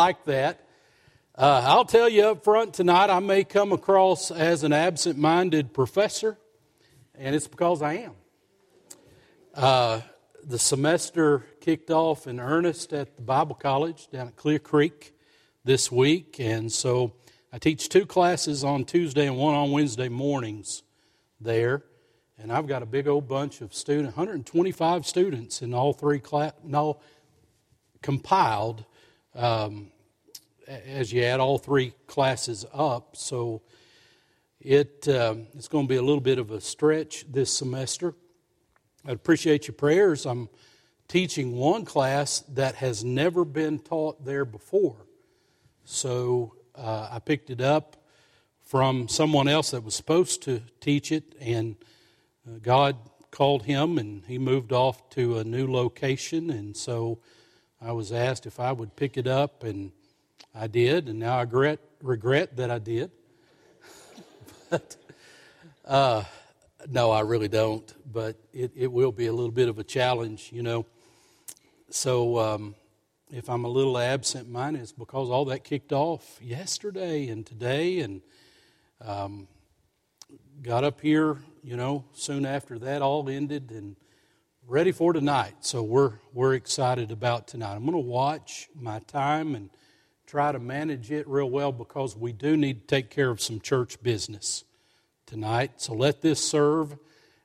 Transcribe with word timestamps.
like 0.00 0.24
that. 0.26 0.64
Uh, 1.34 1.60
I'll 1.66 1.84
tell 1.84 2.08
you 2.08 2.26
up 2.26 2.44
front 2.44 2.72
tonight, 2.72 3.10
I 3.10 3.18
may 3.18 3.42
come 3.42 3.72
across 3.72 4.30
as 4.30 4.62
an 4.62 4.72
absent 4.72 5.18
minded 5.18 5.74
professor, 5.74 6.38
and 7.16 7.34
it's 7.34 7.48
because 7.48 7.82
I 7.82 7.94
am. 7.94 8.12
Uh, 9.56 10.00
the 10.44 10.56
semester 10.56 11.44
kicked 11.60 11.90
off 11.90 12.28
in 12.28 12.38
earnest 12.38 12.92
at 12.92 13.16
the 13.16 13.22
Bible 13.22 13.56
College 13.56 14.08
down 14.08 14.28
at 14.28 14.36
Clear 14.36 14.60
Creek 14.60 15.16
this 15.64 15.90
week, 15.90 16.38
and 16.38 16.70
so 16.70 17.14
I 17.52 17.58
teach 17.58 17.88
two 17.88 18.06
classes 18.06 18.62
on 18.62 18.84
Tuesday 18.84 19.26
and 19.26 19.36
one 19.36 19.56
on 19.56 19.72
Wednesday 19.72 20.08
mornings 20.08 20.84
there. 21.40 21.82
And 22.38 22.52
I've 22.52 22.68
got 22.68 22.84
a 22.84 22.86
big 22.86 23.08
old 23.08 23.26
bunch 23.26 23.62
of 23.62 23.74
students, 23.74 24.16
125 24.16 25.04
students 25.04 25.60
in 25.60 25.74
all 25.74 25.92
three 25.92 26.20
class, 26.20 26.52
no, 26.62 27.00
compiled 28.00 28.84
um, 29.34 29.90
as 30.66 31.12
you 31.12 31.22
add 31.22 31.40
all 31.40 31.58
three 31.58 31.94
classes 32.06 32.66
up. 32.72 33.16
So 33.16 33.62
it, 34.60 35.08
um, 35.08 35.46
it's 35.54 35.68
going 35.68 35.86
to 35.86 35.88
be 35.88 35.96
a 35.96 36.02
little 36.02 36.20
bit 36.20 36.38
of 36.38 36.50
a 36.50 36.60
stretch 36.60 37.24
this 37.30 37.52
semester. 37.52 38.14
I 39.06 39.12
appreciate 39.12 39.68
your 39.68 39.74
prayers. 39.74 40.26
I'm 40.26 40.48
teaching 41.06 41.56
one 41.56 41.84
class 41.84 42.40
that 42.50 42.74
has 42.76 43.04
never 43.04 43.44
been 43.44 43.78
taught 43.78 44.24
there 44.24 44.44
before. 44.44 45.06
So 45.84 46.54
uh, 46.74 47.08
I 47.10 47.18
picked 47.18 47.48
it 47.50 47.60
up 47.60 47.96
from 48.60 49.08
someone 49.08 49.48
else 49.48 49.70
that 49.70 49.82
was 49.82 49.94
supposed 49.94 50.42
to 50.42 50.60
teach 50.80 51.10
it, 51.10 51.34
and 51.40 51.76
uh, 52.46 52.58
God 52.60 52.96
called 53.30 53.62
him, 53.62 53.96
and 53.96 54.22
he 54.26 54.38
moved 54.38 54.72
off 54.72 55.08
to 55.10 55.38
a 55.38 55.44
new 55.44 55.66
location. 55.66 56.50
And 56.50 56.76
so 56.76 57.20
I 57.80 57.92
was 57.92 58.10
asked 58.10 58.44
if 58.46 58.58
I 58.58 58.72
would 58.72 58.96
pick 58.96 59.16
it 59.16 59.28
up, 59.28 59.62
and 59.62 59.92
I 60.52 60.66
did, 60.66 61.08
and 61.08 61.18
now 61.18 61.36
I 61.36 61.42
regret, 61.42 61.78
regret 62.02 62.56
that 62.56 62.72
I 62.72 62.80
did. 62.80 63.12
but 64.70 64.96
uh, 65.84 66.24
no, 66.88 67.12
I 67.12 67.20
really 67.20 67.46
don't. 67.46 67.92
But 68.12 68.36
it, 68.52 68.72
it 68.74 68.90
will 68.90 69.12
be 69.12 69.26
a 69.26 69.32
little 69.32 69.52
bit 69.52 69.68
of 69.68 69.78
a 69.78 69.84
challenge, 69.84 70.50
you 70.52 70.64
know. 70.64 70.86
So 71.90 72.38
um, 72.38 72.74
if 73.30 73.48
I'm 73.48 73.64
a 73.64 73.68
little 73.68 73.96
absent 73.96 74.48
minded, 74.48 74.82
it's 74.82 74.92
because 74.92 75.30
all 75.30 75.44
that 75.46 75.62
kicked 75.62 75.92
off 75.92 76.40
yesterday 76.42 77.28
and 77.28 77.46
today, 77.46 78.00
and 78.00 78.22
um, 79.04 79.46
got 80.62 80.82
up 80.82 81.00
here, 81.00 81.36
you 81.62 81.76
know, 81.76 82.04
soon 82.12 82.44
after 82.44 82.76
that 82.80 83.02
all 83.02 83.28
ended, 83.28 83.70
and 83.70 83.94
ready 84.68 84.92
for 84.92 85.14
tonight. 85.14 85.54
So 85.60 85.82
we're 85.82 86.12
we're 86.34 86.52
excited 86.52 87.10
about 87.10 87.48
tonight. 87.48 87.74
I'm 87.74 87.86
going 87.86 87.92
to 87.92 87.98
watch 87.98 88.68
my 88.78 88.98
time 88.98 89.54
and 89.54 89.70
try 90.26 90.52
to 90.52 90.58
manage 90.58 91.10
it 91.10 91.26
real 91.26 91.48
well 91.48 91.72
because 91.72 92.14
we 92.14 92.32
do 92.32 92.54
need 92.54 92.82
to 92.82 92.86
take 92.86 93.08
care 93.08 93.30
of 93.30 93.40
some 93.40 93.60
church 93.60 94.02
business 94.02 94.64
tonight. 95.24 95.80
So 95.80 95.94
let 95.94 96.20
this 96.20 96.46
serve 96.46 96.98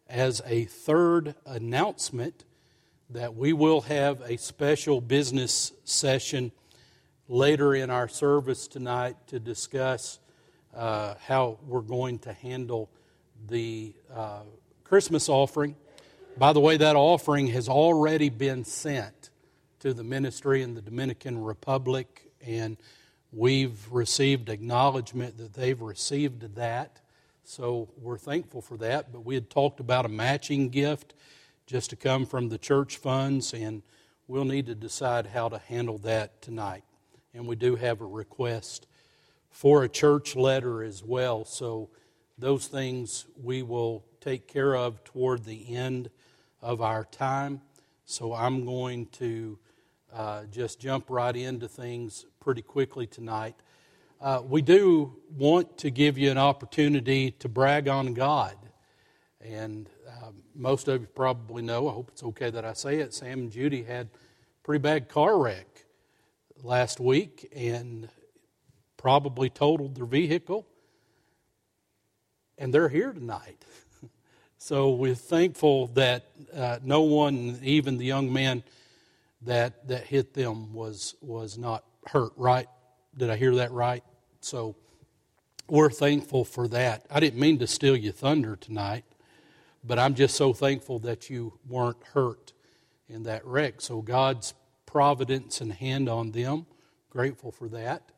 as 0.06 0.42
a 0.46 0.66
third 0.66 1.36
announcement 1.46 2.44
that 3.10 3.34
we 3.36 3.54
will 3.54 3.82
have 3.82 4.20
a 4.30 4.36
special 4.36 5.00
business 5.00 5.72
session 5.86 6.52
later 7.30 7.74
in 7.74 7.90
our 7.90 8.10
service 8.10 8.68
tonight 8.68 9.16
to 9.28 9.40
discuss 9.40 10.20
uh, 10.76 11.14
how 11.26 11.58
we're 11.68 11.80
going 11.80 12.20
to 12.20 12.34
handle 12.34 12.90
the 13.48 13.96
uh, 14.14 14.42
Christmas 14.84 15.30
offering. 15.30 15.78
By 16.36 16.52
the 16.52 16.60
way, 16.60 16.78
that 16.78 16.96
offering 16.96 17.48
has 17.48 17.70
already 17.70 18.30
been 18.30 18.66
sent 18.66 19.30
to 19.80 19.94
the 19.94 20.04
ministry 20.04 20.64
in 20.64 20.74
the 20.74 20.82
Dominican 20.82 21.44
Republic 21.44 22.32
and 22.46 22.78
we've 23.32 23.92
received 23.92 24.50
acknowledgement 24.50 25.38
that 25.38 25.54
they've 25.54 25.80
received 25.80 26.56
that. 26.56 27.02
So 27.44 27.90
we're 27.98 28.18
thankful 28.18 28.62
for 28.62 28.78
that. 28.78 29.12
But 29.12 29.26
we 29.26 29.36
had 29.36 29.52
talked 29.52 29.80
about 29.80 30.06
a 30.06 30.10
matching 30.10 30.70
gift 30.70 31.14
just 31.68 31.92
to 31.92 31.96
come 31.96 32.26
from 32.26 32.50
the 32.50 32.58
church 32.58 32.98
funds, 32.98 33.54
and 33.54 33.84
we'll 34.28 34.44
need 34.44 34.66
to 34.66 34.76
decide 34.76 35.28
how 35.28 35.50
to 35.50 35.60
handle 35.60 36.00
that 36.00 36.42
tonight. 36.42 36.84
And 37.34 37.48
we 37.48 37.56
do 37.56 37.76
have 37.76 38.02
a 38.02 38.06
request 38.06 38.88
for 39.50 39.84
a 39.84 39.90
church 39.90 40.36
letter 40.36 40.84
as 40.84 41.04
well. 41.04 41.46
So 41.46 41.90
those 42.40 42.68
things 42.68 43.26
we 43.42 43.62
will 43.62 44.04
take 44.20 44.48
care 44.48 44.76
of 44.76 45.04
toward 45.04 45.46
the 45.46 45.76
end 45.76 46.10
of 46.64 46.82
our 46.82 47.04
time. 47.04 47.62
So 48.06 48.34
I'm 48.34 48.66
going 48.66 49.08
to 49.08 49.60
uh, 50.14 50.46
just 50.46 50.80
jump 50.80 51.10
right 51.10 51.36
into 51.36 51.68
things 51.68 52.26
pretty 52.40 52.62
quickly 52.62 53.06
tonight. 53.06 53.56
Uh, 54.22 54.42
we 54.48 54.62
do 54.62 55.14
want 55.36 55.78
to 55.80 55.92
give 55.92 56.18
you 56.18 56.32
an 56.32 56.38
opportunity 56.38 57.32
to 57.32 57.50
brag 57.50 57.90
on 57.90 58.14
God. 58.14 58.56
And 59.42 59.90
um, 60.08 60.36
most 60.56 60.88
of 60.88 61.02
you 61.02 61.08
probably 61.08 61.62
know, 61.62 61.90
I 61.90 61.92
hope 61.92 62.10
it's 62.14 62.24
okay 62.24 62.50
that 62.50 62.64
I 62.64 62.72
say 62.72 63.00
it, 63.00 63.14
Sam 63.14 63.40
and 63.40 63.52
Judy 63.52 63.84
had 63.84 64.10
pretty 64.64 64.82
bad 64.82 65.10
car 65.10 65.38
wreck 65.38 65.68
last 66.62 67.02
week 67.02 67.52
and 67.54 68.08
probably 68.96 69.50
totaled 69.50 69.96
their 69.96 70.06
vehicle. 70.06 70.66
And 72.58 72.74
they're 72.74 72.90
here 72.90 73.12
tonight. 73.12 73.66
so 74.66 74.92
we're 74.92 75.14
thankful 75.14 75.88
that 75.88 76.24
uh, 76.56 76.80
no 76.82 77.02
one, 77.02 77.60
even 77.64 77.98
the 77.98 78.06
young 78.06 78.32
man 78.32 78.64
that, 79.42 79.90
that 79.90 80.06
hit 80.06 80.34
them, 80.34 80.72
was, 80.72 81.16
was 81.20 81.58
not 81.58 81.84
hurt, 82.08 82.32
right? 82.38 82.68
Did 83.18 83.30
I 83.30 83.36
hear 83.36 83.56
that 83.56 83.74
right? 83.74 84.06
So 84.40 84.78
we're 85.68 85.90
thankful 85.90 86.46
for 86.46 86.70
that. 86.70 87.06
I 87.12 87.20
didn't 87.20 87.42
mean 87.42 87.60
to 87.60 87.68
steal 87.68 87.98
your 87.98 88.14
thunder 88.14 88.56
tonight, 88.56 89.04
but 89.84 90.00
I'm 90.00 90.16
just 90.16 90.38
so 90.38 90.54
thankful 90.54 90.98
that 91.00 91.30
you 91.30 91.60
weren't 91.68 92.02
hurt 92.14 92.54
in 93.10 93.24
that 93.24 93.46
wreck. 93.46 93.82
So 93.82 94.02
God's 94.02 94.54
providence 94.86 95.60
and 95.60 95.74
hand 95.74 96.08
on 96.08 96.32
them, 96.32 96.68
grateful 97.10 97.52
for 97.52 97.68
that. 97.68 98.14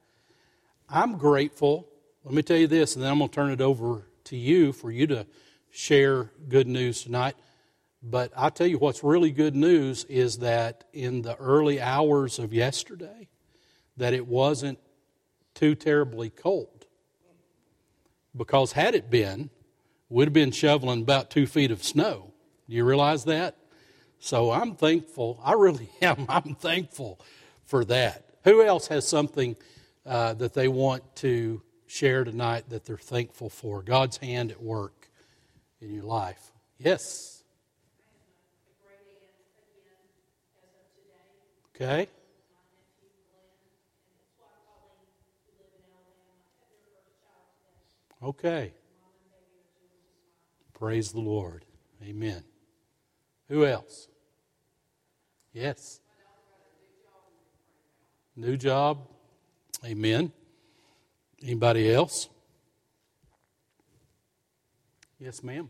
I'm 0.87 1.17
grateful. 1.17 1.87
Let 2.23 2.35
me 2.35 2.43
tell 2.43 2.57
you 2.57 2.67
this, 2.67 2.95
and 2.95 3.03
then 3.03 3.11
I'm 3.11 3.17
going 3.17 3.31
to 3.31 3.35
turn 3.35 3.49
it 3.49 3.61
over 3.61 4.03
to 4.25 4.37
you 4.37 4.73
for 4.73 4.91
you 4.91 5.07
to 5.07 5.25
share 5.75 6.31
good 6.47 6.67
news 6.67 7.03
tonight. 7.03 7.35
But 8.01 8.31
I'll 8.35 8.51
tell 8.51 8.67
you 8.67 8.77
what's 8.77 9.03
really 9.03 9.31
good 9.31 9.55
news 9.55 10.05
is 10.05 10.37
that 10.39 10.85
in 10.93 11.21
the 11.21 11.35
early 11.35 11.81
hours 11.81 12.39
of 12.39 12.53
yesterday, 12.53 13.27
that 13.97 14.13
it 14.13 14.25
wasn't 14.25 14.79
too 15.53 15.75
terribly 15.75 16.29
cold. 16.29 16.85
Because 18.35 18.71
had 18.73 18.95
it 18.95 19.09
been, 19.09 19.49
we'd 20.09 20.25
have 20.25 20.33
been 20.33 20.51
shoveling 20.51 21.01
about 21.01 21.29
two 21.29 21.47
feet 21.47 21.71
of 21.71 21.83
snow. 21.83 22.31
Do 22.69 22.75
you 22.75 22.85
realize 22.85 23.25
that? 23.25 23.57
So 24.19 24.51
I'm 24.51 24.75
thankful. 24.75 25.41
I 25.43 25.53
really 25.53 25.89
am. 26.01 26.25
I'm 26.29 26.55
thankful 26.55 27.19
for 27.65 27.83
that. 27.85 28.25
Who 28.43 28.63
else 28.63 28.87
has 28.87 29.07
something 29.07 29.55
uh, 30.05 30.35
that 30.35 30.53
they 30.53 30.67
want 30.67 31.15
to 31.17 31.61
share 31.87 32.23
tonight 32.23 32.69
that 32.69 32.85
they're 32.85 32.97
thankful 32.97 33.49
for? 33.49 33.81
God's 33.81 34.17
hand 34.17 34.51
at 34.51 34.61
work 34.61 35.04
in 35.85 35.93
your 35.93 36.03
life. 36.03 36.51
Yes. 36.77 37.43
Okay. 41.75 42.07
Okay. 48.23 48.73
Praise 50.73 51.11
the 51.11 51.19
Lord. 51.19 51.65
Amen. 52.03 52.43
Who 53.49 53.65
else? 53.65 54.07
Yes. 55.53 55.99
New 58.35 58.57
job. 58.57 59.07
Amen. 59.85 60.31
Anybody 61.43 61.93
else? 61.93 62.29
Yes, 65.19 65.43
ma'am. 65.43 65.69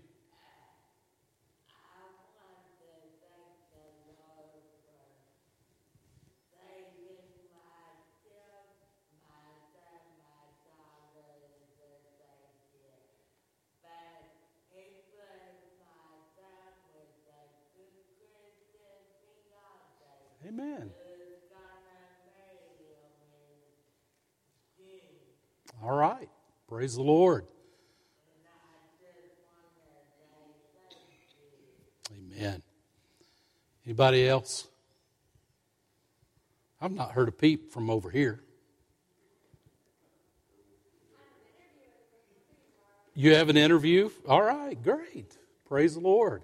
Amen. 20.58 20.90
All 25.84 25.98
right. 25.98 26.30
Praise 26.70 26.96
the 26.96 27.02
Lord. 27.02 27.46
Amen. 32.10 32.62
Anybody 33.86 34.30
else? 34.30 34.70
I've 36.80 36.94
not 36.94 37.12
heard 37.12 37.28
a 37.28 37.34
peep 37.34 37.74
from 37.74 37.90
over 37.90 38.10
here. 38.10 38.40
You 43.14 43.36
have 43.36 43.50
an 43.50 43.58
interview? 43.58 44.10
All 44.26 44.42
right, 44.42 44.82
great. 44.82 45.36
Praise 45.68 45.96
the 45.96 46.00
Lord. 46.00 46.44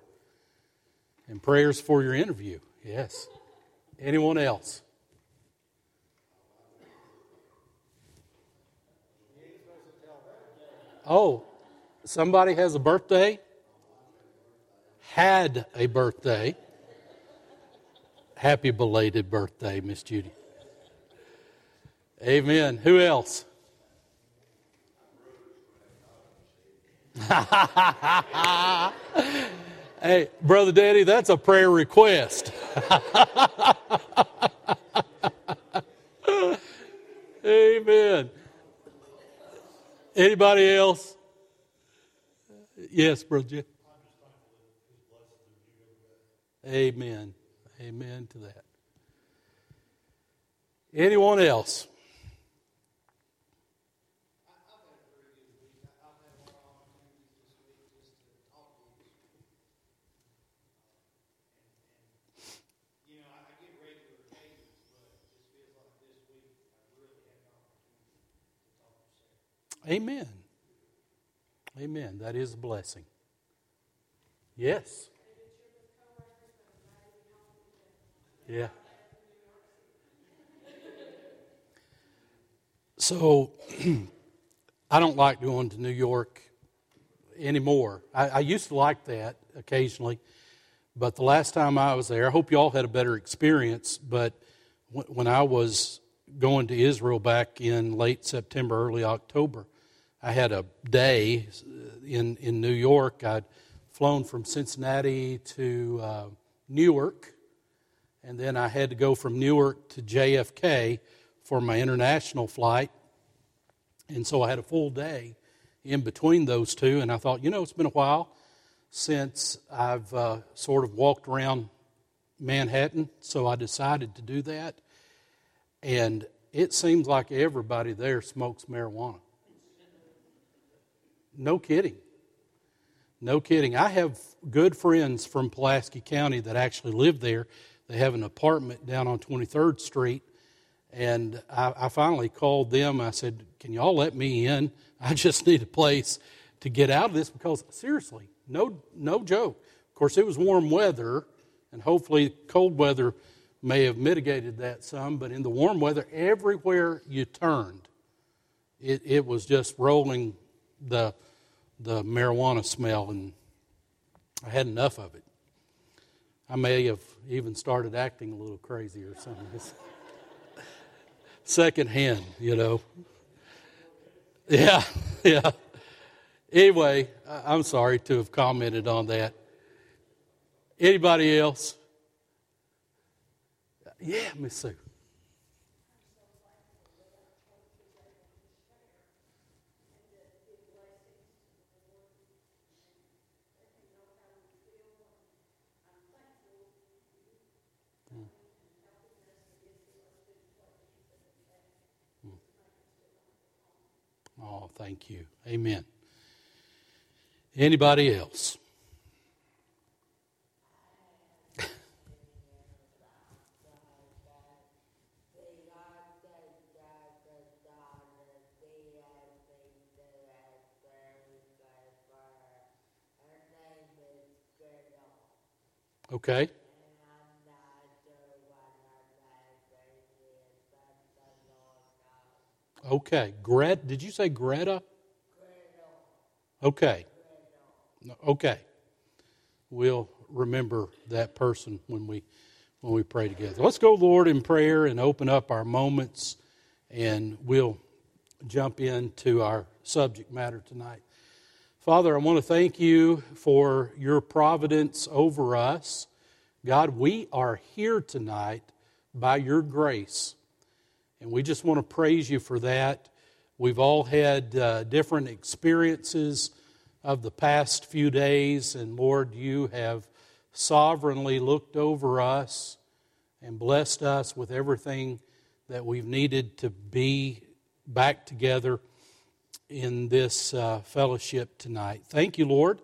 And 1.29 1.41
prayers 1.41 1.79
for 1.79 2.03
your 2.03 2.13
interview. 2.13 2.59
Yes. 2.83 3.27
Anyone 4.01 4.39
else? 4.39 4.81
Oh, 11.05 11.43
somebody 12.03 12.55
has 12.55 12.73
a 12.73 12.79
birthday? 12.79 13.39
Had 15.11 15.67
a 15.75 15.85
birthday. 15.85 16.55
Happy 18.35 18.71
belated 18.71 19.29
birthday, 19.29 19.81
Miss 19.81 20.01
Judy. 20.01 20.31
Amen. 22.23 22.77
Who 22.77 22.99
else? 22.99 23.45
hey, 30.01 30.29
Brother 30.41 30.71
Daddy, 30.71 31.03
that's 31.03 31.29
a 31.29 31.37
prayer 31.37 31.69
request. 31.69 32.51
Amen. 37.45 38.29
Anybody 40.15 40.75
else? 40.75 41.15
Yes, 42.91 43.23
Brother 43.23 43.63
Amen. 46.67 47.33
Amen 47.81 48.27
to 48.31 48.37
that. 48.39 48.63
Anyone 50.93 51.39
else? 51.39 51.87
Amen. 69.89 70.27
Amen. 71.79 72.19
That 72.19 72.35
is 72.35 72.53
a 72.53 72.57
blessing. 72.57 73.05
Yes. 74.55 75.09
Yeah. 78.47 78.67
So, 82.97 83.53
I 84.91 84.99
don't 84.99 85.17
like 85.17 85.41
going 85.41 85.69
to 85.69 85.81
New 85.81 85.89
York 85.89 86.41
anymore. 87.39 88.03
I, 88.13 88.29
I, 88.29 88.39
used 88.41 88.67
to 88.67 88.75
like 88.75 89.05
that 89.05 89.37
occasionally, 89.55 90.19
but 90.95 91.15
the 91.15 91.23
last 91.23 91.53
time 91.53 91.77
I 91.79 91.95
was 91.95 92.09
there, 92.09 92.27
I 92.27 92.29
hope 92.29 92.51
you 92.51 92.57
all 92.57 92.69
had 92.69 92.85
a 92.85 92.89
better 92.89 93.15
experience. 93.15 93.97
But 93.97 94.33
when 94.91 95.25
I 95.25 95.41
was 95.43 96.00
going 96.39 96.67
to 96.67 96.79
Israel 96.79 97.19
back 97.19 97.61
in 97.61 97.97
late 97.97 98.25
September, 98.25 98.87
early 98.87 99.03
October, 99.03 99.65
I 100.21 100.31
had 100.31 100.51
a 100.51 100.65
day 100.89 101.49
in, 102.05 102.37
in 102.37 102.61
New 102.61 102.71
York. 102.71 103.23
I'd 103.23 103.45
flown 103.91 104.23
from 104.23 104.45
Cincinnati 104.45 105.39
to 105.39 105.99
uh, 106.01 106.25
Newark, 106.69 107.33
and 108.23 108.39
then 108.39 108.55
I 108.55 108.67
had 108.67 108.91
to 108.91 108.95
go 108.95 109.15
from 109.15 109.39
Newark 109.39 109.89
to 109.89 110.01
JFK 110.01 110.99
for 111.43 111.59
my 111.59 111.81
international 111.81 112.47
flight. 112.47 112.91
And 114.07 114.25
so 114.25 114.41
I 114.41 114.49
had 114.49 114.59
a 114.59 114.63
full 114.63 114.89
day 114.89 115.35
in 115.83 116.01
between 116.01 116.45
those 116.45 116.75
two, 116.75 116.99
and 116.99 117.11
I 117.11 117.17
thought, 117.17 117.43
you 117.43 117.49
know, 117.49 117.63
it's 117.63 117.73
been 117.73 117.85
a 117.85 117.89
while 117.89 118.35
since 118.91 119.57
I've 119.71 120.13
uh, 120.13 120.41
sort 120.53 120.83
of 120.83 120.93
walked 120.93 121.27
around 121.27 121.69
Manhattan, 122.39 123.09
so 123.19 123.47
I 123.47 123.55
decided 123.55 124.15
to 124.15 124.21
do 124.21 124.41
that. 124.43 124.75
And 125.83 126.27
it 126.53 126.73
seems 126.73 127.07
like 127.07 127.31
everybody 127.31 127.93
there 127.93 128.21
smokes 128.21 128.65
marijuana. 128.65 129.19
No 131.37 131.59
kidding. 131.59 131.95
No 133.19 133.39
kidding. 133.39 133.75
I 133.75 133.89
have 133.89 134.19
good 134.49 134.75
friends 134.75 135.25
from 135.25 135.49
Pulaski 135.49 136.01
County 136.01 136.39
that 136.41 136.55
actually 136.55 136.93
live 136.93 137.19
there. 137.19 137.47
They 137.87 137.97
have 137.97 138.13
an 138.13 138.23
apartment 138.23 138.85
down 138.85 139.07
on 139.07 139.19
23rd 139.19 139.79
Street. 139.79 140.23
And 140.91 141.41
I, 141.49 141.73
I 141.77 141.89
finally 141.89 142.29
called 142.29 142.69
them. 142.71 142.99
I 142.99 143.11
said, 143.11 143.45
Can 143.59 143.73
y'all 143.73 143.95
let 143.95 144.13
me 144.13 144.45
in? 144.45 144.71
I 145.01 145.13
just 145.13 145.47
need 145.47 145.63
a 145.63 145.67
place 145.67 146.19
to 146.59 146.69
get 146.69 146.89
out 146.89 147.05
of 147.05 147.13
this 147.13 147.29
because, 147.29 147.63
seriously, 147.69 148.29
no, 148.47 148.83
no 148.95 149.23
joke. 149.23 149.63
Of 149.89 149.95
course, 149.95 150.17
it 150.17 150.25
was 150.25 150.37
warm 150.37 150.69
weather, 150.69 151.25
and 151.71 151.81
hopefully, 151.81 152.35
cold 152.47 152.77
weather 152.77 153.13
may 153.61 153.83
have 153.85 153.97
mitigated 153.97 154.57
that 154.57 154.83
some. 154.83 155.17
But 155.17 155.31
in 155.31 155.43
the 155.43 155.49
warm 155.49 155.79
weather, 155.79 156.07
everywhere 156.11 157.01
you 157.07 157.25
turned, 157.25 157.87
it, 158.79 159.01
it 159.05 159.25
was 159.25 159.45
just 159.45 159.75
rolling 159.77 160.35
the 160.87 161.13
the 161.83 162.03
marijuana 162.03 162.63
smell, 162.63 163.09
and 163.09 163.33
I 164.45 164.49
had 164.49 164.67
enough 164.67 164.99
of 164.99 165.15
it. 165.15 165.23
I 166.49 166.55
may 166.55 166.85
have 166.85 167.01
even 167.29 167.55
started 167.55 167.95
acting 167.95 168.33
a 168.33 168.35
little 168.35 168.57
crazy 168.57 169.03
or 169.03 169.15
something. 169.15 169.47
Second 171.43 171.87
hand, 171.87 172.23
you 172.39 172.55
know. 172.55 172.81
Yeah, 174.47 174.83
yeah. 175.23 175.51
Anyway, 176.51 177.09
I'm 177.27 177.63
sorry 177.63 177.99
to 177.99 178.17
have 178.17 178.31
commented 178.31 178.87
on 178.87 179.07
that. 179.07 179.33
Anybody 180.79 181.39
else? 181.39 181.75
Yeah, 184.01 184.31
Miss 184.37 184.55
Sue. 184.55 184.75
Hmm. 198.11 198.23
Hmm. 202.23 202.35
Oh, 204.43 204.69
thank 204.77 205.09
you. 205.09 205.25
Amen. 205.47 205.85
Anybody 207.55 208.15
else? 208.15 208.57
Okay. 226.23 226.49
Okay. 232.91 233.33
Gret, 233.41 233.87
did 233.87 234.03
you 234.03 234.11
say 234.11 234.29
Greta? 234.29 234.83
Okay. 236.61 237.07
Okay. 238.27 238.59
We'll 239.71 240.07
remember 240.29 240.89
that 241.09 241.33
person 241.33 241.79
when 241.87 242.05
we 242.05 242.21
when 242.81 242.93
we 242.93 243.01
pray 243.01 243.27
together. 243.27 243.63
Let's 243.63 243.79
go, 243.79 243.95
Lord, 243.95 244.27
in 244.27 244.43
prayer 244.43 244.85
and 244.85 244.99
open 244.99 245.27
up 245.27 245.49
our 245.49 245.65
moments, 245.65 246.37
and 246.91 247.35
we'll 247.43 247.79
jump 248.45 248.79
into 248.79 249.41
our 249.41 249.65
subject 249.81 250.31
matter 250.31 250.61
tonight. 250.67 251.01
Father, 251.79 252.13
I 252.13 252.19
want 252.19 252.37
to 252.37 252.43
thank 252.43 252.79
you 252.79 253.23
for 253.33 253.91
your 253.97 254.21
providence 254.21 255.07
over 255.11 255.55
us. 255.55 256.05
God, 256.63 256.91
we 256.95 257.27
are 257.33 257.59
here 257.75 258.01
tonight 258.01 258.61
by 259.15 259.37
your 259.37 259.63
grace. 259.63 260.35
And 261.19 261.31
we 261.31 261.41
just 261.41 261.65
want 261.65 261.79
to 261.79 261.83
praise 261.83 262.29
you 262.29 262.39
for 262.39 262.59
that. 262.59 263.09
We've 263.57 263.79
all 263.79 264.03
had 264.03 264.55
uh, 264.55 264.83
different 264.83 265.27
experiences 265.27 266.51
of 267.03 267.23
the 267.23 267.31
past 267.31 267.87
few 267.87 268.11
days, 268.11 268.75
and 268.75 268.95
Lord, 268.95 269.33
you 269.33 269.71
have 269.73 270.07
sovereignly 270.53 271.39
looked 271.39 271.75
over 271.75 272.21
us 272.21 272.77
and 273.41 273.57
blessed 273.57 274.03
us 274.03 274.37
with 274.37 274.51
everything 274.51 275.19
that 275.67 275.83
we've 275.83 276.05
needed 276.05 276.59
to 276.59 276.69
be 276.69 277.41
back 277.87 278.23
together 278.27 278.79
in 279.67 280.09
this 280.09 280.53
uh, 280.53 280.81
fellowship 280.81 281.57
tonight. 281.57 282.03
Thank 282.07 282.37
you, 282.37 282.45
Lord, 282.45 282.83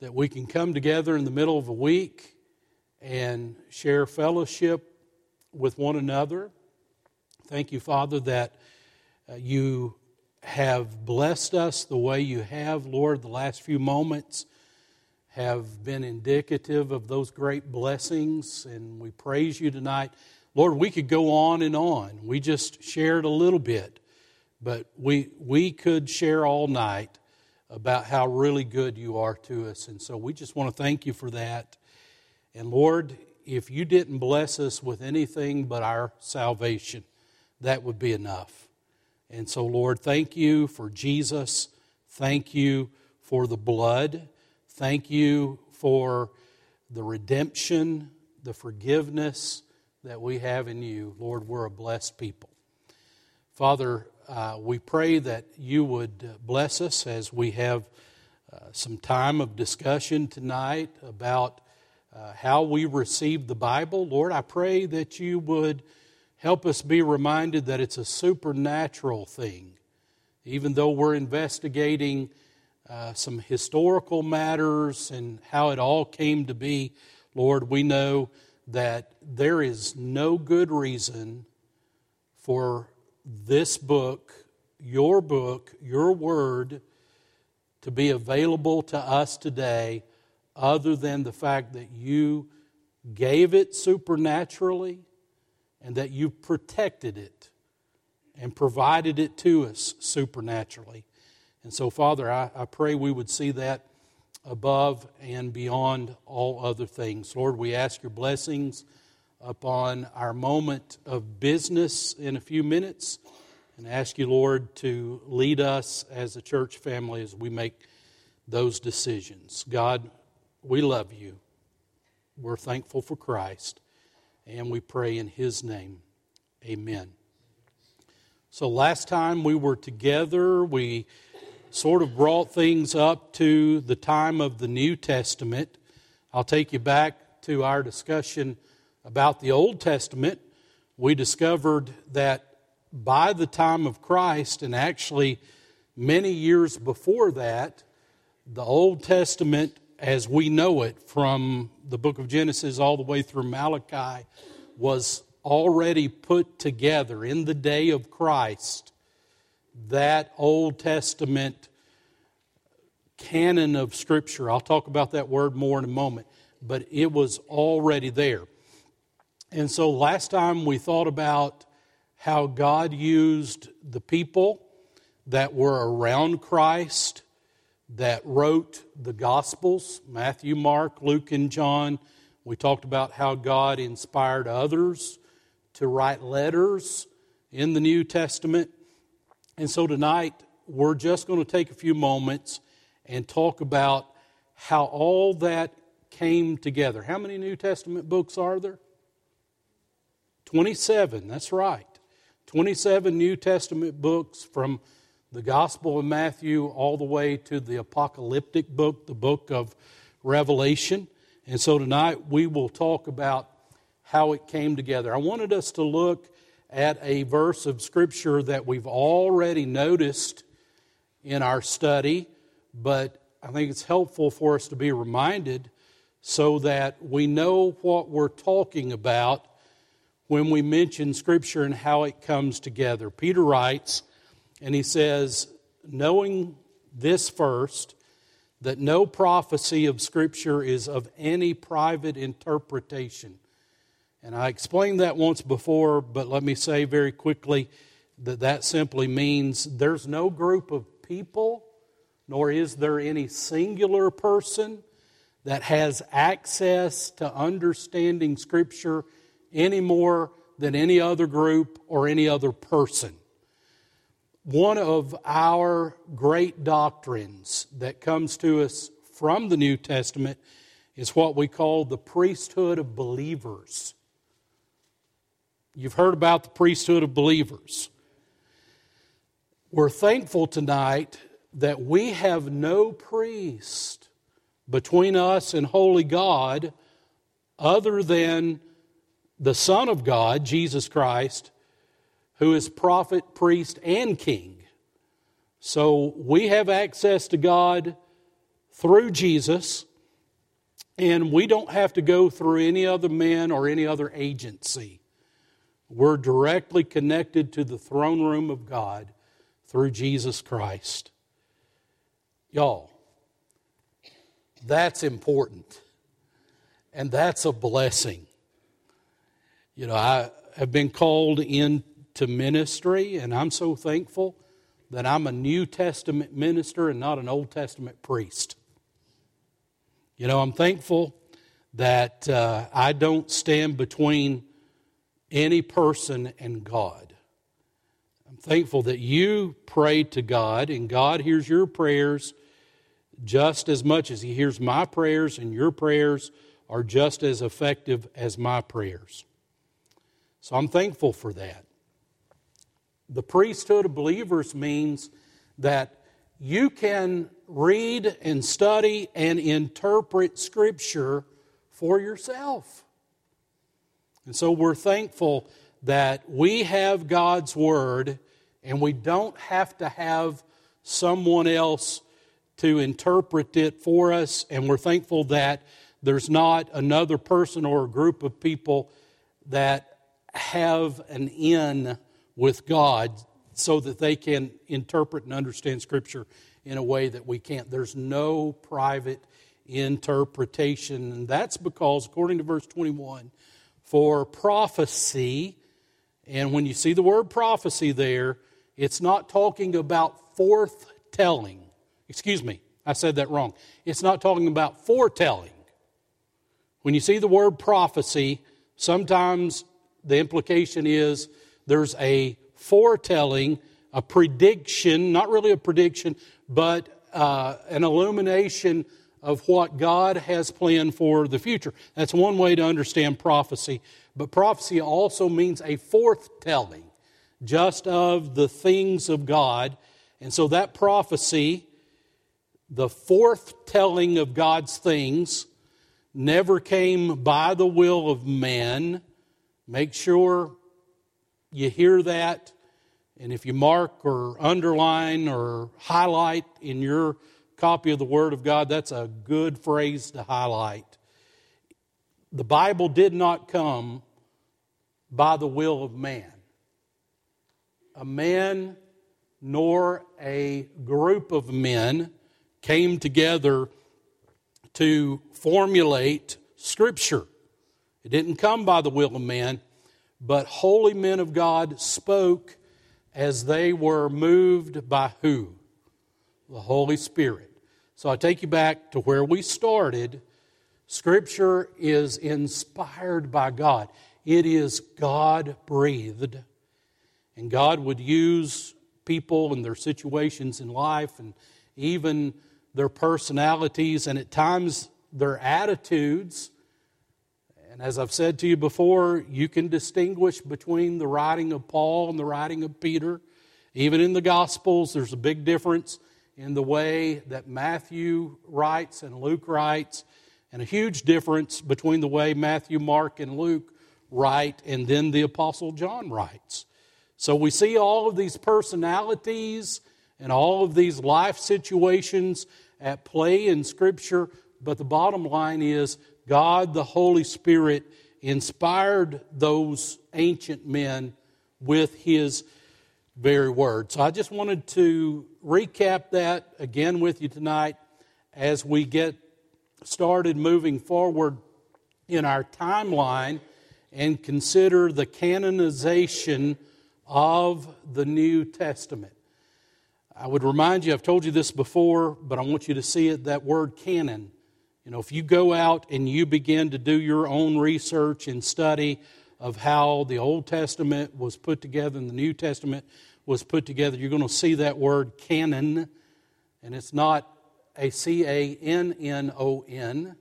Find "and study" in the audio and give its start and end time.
358.20-359.08, 558.28-559.00